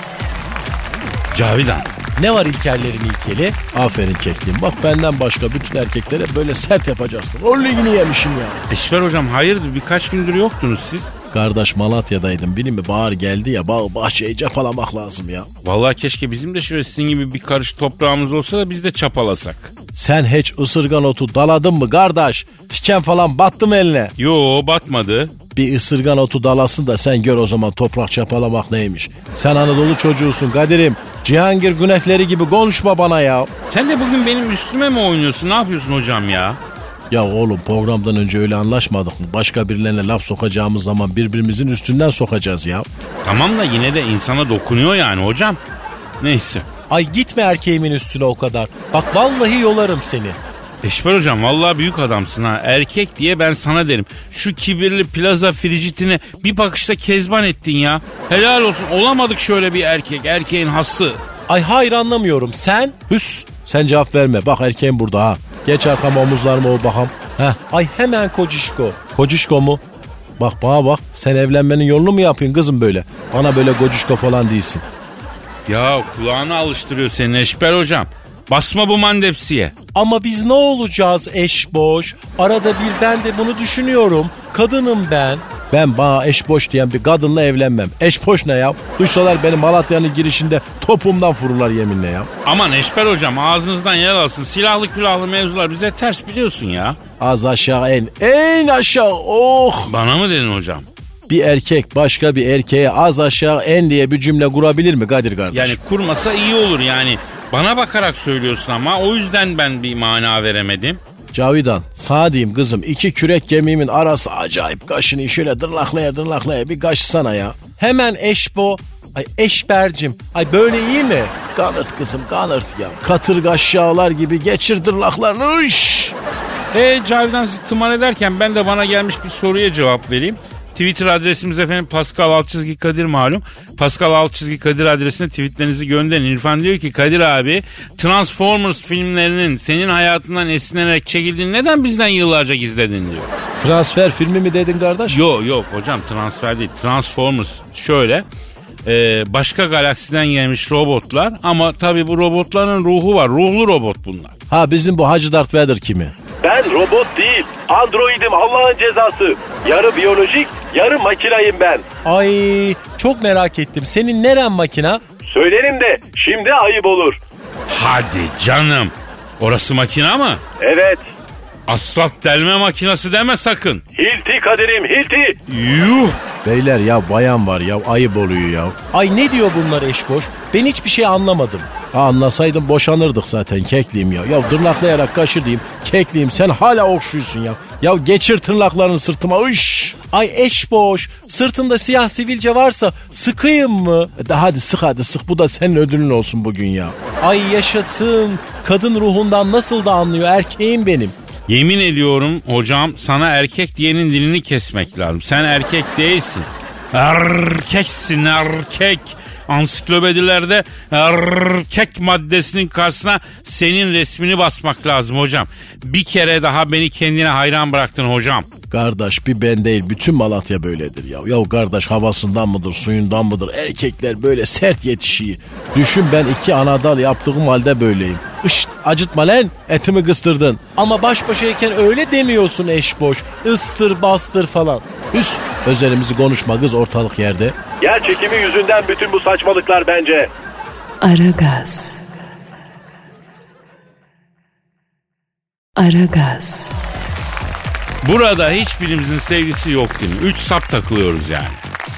Cavidan. 1.36 1.82
Ne 2.22 2.34
var 2.34 2.46
ilkellerin 2.46 3.00
ilkeli? 3.06 3.52
Aferin 3.78 4.14
kekliğim. 4.14 4.62
Bak 4.62 4.74
benden 4.84 5.20
başka 5.20 5.46
bütün 5.52 5.80
erkeklere 5.80 6.24
böyle 6.36 6.54
sert 6.54 6.88
yapacaksın. 6.88 7.42
Rol 7.42 7.64
ligini 7.64 7.90
yemişim 7.90 8.32
ya. 8.32 8.48
Eşber 8.72 9.02
hocam 9.02 9.28
hayırdır 9.28 9.76
birkaç 9.76 10.10
gündür 10.10 10.36
yoktunuz 10.36 10.80
siz. 10.80 11.04
Kardeş 11.36 11.76
Malatya'daydım. 11.76 12.58
Benim 12.58 12.78
bir 12.78 12.88
bahar 12.88 13.12
geldi 13.12 13.50
ya 13.50 13.68
bağ 13.68 13.96
bahçeyi 13.96 14.38
cepalamak 14.38 14.96
lazım 14.96 15.30
ya. 15.30 15.46
Vallahi 15.66 15.96
keşke 15.96 16.32
bizim 16.32 16.56
de 16.56 16.62
şöyle 16.62 16.84
sizin 16.84 17.04
gibi 17.08 17.34
bir 17.34 17.40
karış 17.40 17.72
toprağımız 17.74 18.34
olsa 18.34 18.58
da 18.58 18.70
biz 18.70 18.84
de 18.84 18.92
çapalasak. 18.92 19.74
Sen 19.94 20.26
hiç 20.26 20.54
ısırgan 20.60 21.04
otu 21.04 21.36
daladın 21.36 21.74
mı 21.74 21.90
kardeş? 21.90 22.46
Tiken 22.70 23.02
falan 23.02 23.38
battı 23.38 23.68
mı 23.68 23.76
eline? 23.76 24.10
Yo 24.18 24.68
batmadı. 24.68 25.30
Bir 25.58 25.76
ısırgan 25.76 26.18
otu 26.18 26.44
dalasın 26.44 26.88
da 26.88 26.98
sen 26.98 27.22
gör 27.22 27.38
o 27.38 27.46
zaman 27.46 27.72
toprak 27.72 28.12
çapalamak 28.12 28.72
neymiş. 28.72 29.10
Sen 29.36 29.56
Anadolu 29.56 29.98
çocuğusun 29.98 30.52
Kadir'im. 30.52 30.96
Cihangir 31.24 31.72
günekleri 31.72 32.28
gibi 32.28 32.50
konuşma 32.50 32.98
bana 32.98 33.22
ya. 33.22 33.46
Sen 33.70 33.90
de 33.90 34.00
bugün 34.00 34.26
benim 34.26 34.52
üstüme 34.52 34.90
mi 34.90 35.00
oynuyorsun? 35.00 35.50
Ne 35.50 35.54
yapıyorsun 35.54 35.92
hocam 35.94 36.30
ya? 36.30 36.56
Ya 37.12 37.24
oğlum 37.24 37.60
programdan 37.68 38.16
önce 38.16 38.40
öyle 38.40 38.56
anlaşmadık 38.56 39.20
mı? 39.20 39.26
Başka 39.34 39.70
birilerine 39.70 40.08
laf 40.08 40.24
sokacağımız 40.24 40.84
zaman 40.84 41.16
birbirimizin 41.16 41.68
üstünden 41.68 42.10
sokacağız 42.10 42.66
ya. 42.66 42.84
Tamam 43.26 43.58
da 43.58 43.64
yine 43.64 43.94
de 43.94 44.04
insana 44.04 44.50
dokunuyor 44.50 44.96
yani 44.96 45.26
hocam. 45.26 45.58
Neyse. 46.24 46.62
Ay 46.92 47.12
gitme 47.12 47.44
erkeğimin 47.44 47.92
üstüne 47.92 48.24
o 48.24 48.36
kadar. 48.36 48.68
Bak 48.94 49.16
vallahi 49.16 49.60
yolarım 49.60 50.00
seni. 50.04 50.28
Eşber 50.84 51.14
hocam 51.16 51.44
vallahi 51.44 51.78
büyük 51.78 52.00
adamsın 52.00 52.44
ha. 52.44 52.62
Erkek 52.64 53.18
diye 53.18 53.40
ben 53.40 53.54
sana 53.54 53.88
derim. 53.88 54.06
Şu 54.32 54.56
kibirli 54.56 55.04
plaza 55.04 55.52
fricitini 55.52 56.20
bir 56.44 56.58
bakışta 56.58 56.96
kezban 56.96 57.44
ettin 57.44 57.78
ya. 57.78 58.02
Helal 58.30 58.62
olsun 58.62 58.86
olamadık 58.92 59.40
şöyle 59.40 59.74
bir 59.74 59.82
erkek. 59.84 60.26
Erkeğin 60.26 60.68
hası. 60.68 61.14
Ay 61.50 61.62
hayır 61.62 61.92
anlamıyorum. 61.92 62.54
Sen? 62.54 62.94
Hüs. 63.12 63.46
Sen 63.66 63.88
cevap 63.88 64.16
verme. 64.16 64.46
Bak 64.46 64.62
erkeğim 64.62 65.00
burada 65.00 65.26
ha. 65.26 65.38
Geç 65.66 65.88
arkama 65.88 66.22
omuzlarıma 66.22 66.70
o 66.70 66.84
bakam. 66.84 67.08
Heh. 67.38 67.54
Ay 67.74 67.88
hemen 67.98 68.30
kocişko. 68.30 68.92
Kocişko 69.18 69.62
mu? 69.62 69.80
Bak 70.42 70.54
bana 70.64 70.86
bak. 70.86 71.00
Sen 71.14 71.36
evlenmenin 71.36 71.84
yolunu 71.84 72.12
mu 72.12 72.22
yapıyorsun 72.22 72.54
kızım 72.54 72.82
böyle? 72.82 73.04
Bana 73.34 73.56
böyle 73.56 73.74
kocişko 73.74 74.16
falan 74.16 74.50
değilsin. 74.50 74.82
Ya 75.70 76.02
kulağına 76.16 76.56
alıştırıyor 76.56 77.10
seni 77.10 77.40
Eşber 77.40 77.74
hocam. 77.78 78.06
Basma 78.52 78.90
bu 78.90 78.98
mandepsiye. 78.98 79.74
Ama 79.96 80.24
biz 80.24 80.46
ne 80.46 80.54
olacağız 80.54 81.28
eş 81.34 81.74
boş? 81.74 82.16
Arada 82.40 82.70
bir 82.70 83.02
ben 83.02 83.24
de 83.24 83.38
bunu 83.38 83.58
düşünüyorum. 83.58 84.30
Kadınım 84.54 85.08
ben. 85.12 85.40
Ben 85.74 85.98
bana 85.98 86.26
eş 86.26 86.50
boş 86.50 86.72
diyen 86.72 86.94
bir 86.94 87.04
kadınla 87.04 87.44
evlenmem. 87.44 87.88
Eş 88.02 88.26
boş 88.28 88.46
ne 88.46 88.54
ya? 88.54 88.74
Duysalar 89.00 89.44
beni 89.44 89.56
Malatya'nın 89.56 90.14
girişinde 90.14 90.62
topumdan 90.82 91.36
vururlar 91.42 91.70
yeminle 91.70 92.10
ya. 92.10 92.24
Aman 92.46 92.72
Eşber 92.72 93.06
hocam 93.06 93.40
ağzınızdan 93.40 93.94
yer 93.94 94.16
alsın. 94.16 94.44
Silahlı 94.44 94.88
külahlı 94.88 95.28
mevzular 95.28 95.72
bize 95.72 95.92
ters 95.92 96.28
biliyorsun 96.28 96.68
ya. 96.70 96.96
Az 97.22 97.46
aşağı 97.46 97.90
en. 97.90 98.08
En 98.22 98.68
aşağı. 98.68 99.12
Oh. 99.14 99.94
Bana 99.94 100.18
mı 100.18 100.30
dedin 100.30 100.52
hocam? 100.52 100.82
Bir 101.30 101.44
erkek 101.44 101.96
başka 101.96 102.36
bir 102.36 102.48
erkeğe 102.48 102.90
az 102.90 103.20
aşağı 103.20 103.62
en 103.62 103.90
diye 103.90 104.12
bir 104.12 104.20
cümle 104.20 104.48
kurabilir 104.48 104.94
mi 104.94 105.08
Kadir 105.08 105.36
kardeş? 105.38 105.60
Yani 105.60 105.74
kurmasa 105.90 106.34
iyi 106.34 106.56
olur 106.56 106.80
yani. 106.80 107.18
Bana 107.52 107.78
bakarak 107.78 108.18
söylüyorsun 108.18 108.72
ama 108.74 109.00
o 109.02 109.16
yüzden 109.16 109.58
ben 109.58 109.84
bir 109.84 109.96
mana 109.96 110.44
veremedim. 110.44 111.00
Cavidan 111.36 111.84
sağ 111.96 112.34
diyeyim 112.34 112.54
kızım 112.54 112.82
iki 112.86 113.12
kürek 113.12 113.48
gemimin 113.48 113.88
arası 113.88 114.32
acayip 114.32 114.88
kaşını 114.88 115.30
şöyle 115.30 115.60
dırlaklaya 115.60 116.16
dırlaklaya 116.16 116.70
bir 116.70 116.80
kaşsana 116.80 117.36
ya. 117.36 117.54
Hemen 117.78 118.16
eşbo 118.20 118.78
Ay 119.16 119.26
eşbercim. 119.38 120.18
Ay 120.36 120.54
böyle 120.54 120.80
iyi 120.88 121.04
mi? 121.04 121.24
Kanırt 121.56 121.98
kızım 121.98 122.22
kanırt 122.30 122.66
ya. 122.80 122.90
Katırgaş 123.04 123.76
yağlar 123.76 124.12
gibi 124.12 124.44
geçir 124.44 124.86
dırlaklarını. 124.86 125.62
Üş. 125.62 126.12
E 126.76 127.02
Cavidan 127.08 127.46
sizi 127.46 127.66
tımar 127.66 127.92
ederken 127.92 128.40
ben 128.40 128.56
de 128.56 128.66
bana 128.66 128.86
gelmiş 128.86 129.16
bir 129.24 129.30
soruya 129.30 129.74
cevap 129.74 130.12
vereyim. 130.12 130.36
Twitter 130.76 131.08
adresimiz 131.08 131.60
efendim 131.60 131.86
Pascal 131.86 132.32
Altçizgi 132.32 132.76
Kadir 132.78 133.06
malum. 133.06 133.42
Pascal 133.78 134.14
Altçizgi 134.14 134.60
Kadir 134.60 134.86
adresine 134.86 135.30
tweetlerinizi 135.30 135.88
gönderin. 135.88 136.26
İrfan 136.26 136.62
diyor 136.62 136.78
ki 136.78 136.92
Kadir 136.92 137.20
abi 137.20 137.64
Transformers 137.98 138.86
filmlerinin 138.86 139.58
senin 139.58 139.88
hayatından 139.90 140.50
esinlenerek 140.50 141.08
çekildiğini 141.08 141.52
neden 141.54 141.84
bizden 141.84 142.08
yıllarca 142.08 142.56
gizledin 142.56 143.12
diyor. 143.12 143.24
Transfer 143.64 144.12
filmi 144.12 144.40
mi 144.40 144.54
dedin 144.54 144.80
kardeş? 144.80 145.18
Yok 145.18 145.46
yok 145.46 145.66
hocam 145.74 146.00
transfer 146.10 146.60
değil. 146.60 146.70
Transformers 146.82 147.52
şöyle. 147.74 148.24
e, 148.88 149.24
başka 149.34 149.66
galaksiden 149.66 150.28
gelmiş 150.28 150.72
robotlar 150.72 151.34
ama 151.44 151.74
tabii 151.74 152.08
bu 152.08 152.18
robotların 152.18 152.86
ruhu 152.86 153.16
var. 153.16 153.30
Ruhlu 153.30 153.68
robot 153.68 153.98
bunlar. 154.06 154.32
Ha 154.50 154.72
bizim 154.72 154.98
bu 154.98 155.08
Hacı 155.10 155.32
Darth 155.32 155.54
Vader 155.54 155.80
kimi? 155.80 156.12
Ben 156.44 156.72
robot 156.74 157.08
değil, 157.18 157.46
androidim 157.70 158.34
Allah'ın 158.34 158.78
cezası. 158.78 159.36
Yarı 159.68 159.96
biyolojik, 159.96 160.48
yarı 160.76 161.00
makinayım 161.00 161.60
ben. 161.60 161.80
Ay 162.06 162.30
çok 162.98 163.22
merak 163.22 163.60
ettim. 163.60 163.86
Senin 163.86 164.24
neren 164.24 164.52
makina? 164.52 165.00
Söylerim 165.24 165.80
de 165.82 166.00
şimdi 166.16 166.54
ayıp 166.54 166.86
olur. 166.86 167.16
Hadi 167.84 168.20
canım. 168.40 168.92
Orası 169.42 169.76
makina 169.76 170.18
mı? 170.18 170.36
Evet, 170.62 171.00
Asfalt 171.68 172.12
delme 172.24 172.58
makinası 172.58 173.12
deme 173.14 173.38
sakın. 173.38 173.82
Hilti 173.92 174.40
Kadir'im, 174.42 174.84
Hilti. 174.86 175.38
Yuh. 175.80 176.10
Beyler 176.46 176.80
ya 176.80 177.02
bayan 177.10 177.48
var 177.48 177.62
ya 177.62 177.80
ayıp 177.88 178.18
oluyor 178.18 178.50
ya. 178.50 178.68
Ay 178.94 179.16
ne 179.16 179.32
diyor 179.32 179.52
bunlar 179.58 179.82
eşboş? 179.82 180.24
Ben 180.54 180.66
hiçbir 180.66 180.90
şey 180.90 181.06
anlamadım. 181.06 181.60
Ha 181.94 182.02
anlasaydım 182.02 182.70
boşanırdık 182.70 183.28
zaten 183.28 183.64
kekliyim 183.64 184.12
ya. 184.12 184.26
Ya 184.26 184.50
tırnaklayarak 184.50 185.16
kaşır 185.16 185.42
diyeyim. 185.46 185.62
Kekliyim 185.84 186.32
sen 186.32 186.50
hala 186.50 186.88
okşuyorsun 186.88 187.44
ya. 187.44 187.54
Ya 187.82 187.94
geçir 187.94 188.38
tırnaklarını 188.38 189.00
sırtıma 189.00 189.40
ış. 189.42 189.96
Ay 190.12 190.30
eşboş 190.36 191.10
sırtında 191.28 191.78
siyah 191.80 192.10
sivilce 192.10 192.56
varsa 192.56 192.94
sıkayım 193.12 193.72
mı? 193.72 194.10
E 194.20 194.30
de 194.30 194.34
hadi 194.34 194.60
sık 194.60 194.84
hadi 194.84 195.04
sık 195.04 195.28
bu 195.28 195.38
da 195.38 195.48
senin 195.48 195.76
ödülün 195.76 196.10
olsun 196.10 196.46
bugün 196.46 196.68
ya. 196.68 196.88
Ay 197.24 197.42
yaşasın. 197.54 198.40
Kadın 198.64 198.96
ruhundan 198.96 199.52
nasıl 199.52 199.86
da 199.86 199.92
anlıyor 199.94 200.28
erkeğim 200.28 200.86
benim. 200.86 201.12
Yemin 201.48 201.80
ediyorum 201.80 202.42
hocam 202.46 202.98
sana 202.98 203.30
erkek 203.30 203.76
diyenin 203.76 204.12
dilini 204.12 204.42
kesmek 204.42 205.00
lazım. 205.00 205.22
Sen 205.22 205.44
erkek 205.44 205.86
değilsin. 205.98 206.44
Erkeksin 206.94 208.26
erkek. 208.26 209.00
Ansiklopedilerde 209.48 210.64
erkek 210.92 212.00
maddesinin 212.00 212.68
karşısına 212.68 213.20
senin 213.44 213.94
resmini 213.94 214.38
basmak 214.38 214.88
lazım 214.88 215.18
hocam. 215.18 215.48
Bir 215.84 216.04
kere 216.04 216.44
daha 216.44 216.72
beni 216.72 216.90
kendine 216.90 217.28
hayran 217.28 217.72
bıraktın 217.72 218.06
hocam. 218.06 218.44
Kardeş 218.76 219.28
bir 219.28 219.42
ben 219.42 219.66
değil 219.66 219.84
bütün 219.90 220.16
Malatya 220.16 220.64
böyledir 220.64 221.04
ya. 221.04 221.20
Ya 221.26 221.44
kardeş 221.44 221.88
havasından 221.88 222.50
mıdır 222.50 222.72
suyundan 222.72 223.26
mıdır 223.26 223.54
erkekler 223.54 224.24
böyle 224.24 224.46
sert 224.46 224.86
yetişiyor. 224.86 225.38
Düşün 225.76 226.06
ben 226.14 226.26
iki 226.28 226.56
anadal 226.56 227.00
yaptığım 227.00 227.48
halde 227.48 227.82
böyleyim. 227.82 228.20
Işt 228.44 228.70
acıtma 228.86 229.28
lan 229.28 229.44
etimi 229.70 230.04
kıstırdın. 230.04 230.60
Ama 230.78 231.02
baş 231.02 231.28
başayken 231.28 231.72
öyle 231.72 232.12
demiyorsun 232.12 232.68
eş 232.68 233.00
boş. 233.00 233.24
Istır 233.46 234.02
bastır 234.02 234.48
falan. 234.48 234.82
Üst 235.14 235.42
özelimizi 235.66 236.18
konuşma 236.18 236.60
kız 236.60 236.74
ortalık 236.74 237.20
yerde. 237.20 237.54
Yer 237.82 238.04
çekimi 238.04 238.36
yüzünden 238.36 238.84
bütün 238.88 239.12
bu 239.12 239.20
saçmalıklar 239.20 239.88
bence. 239.88 240.30
Aragaz. 241.02 242.02
Aragaz. 245.76 246.72
Burada 248.08 248.50
hiçbirimizin 248.50 249.20
sevgisi 249.20 249.72
yok 249.72 250.02
değil 250.02 250.12
mi? 250.14 250.20
Üç 250.28 250.38
sap 250.38 250.70
takılıyoruz 250.70 251.30
yani. 251.30 251.48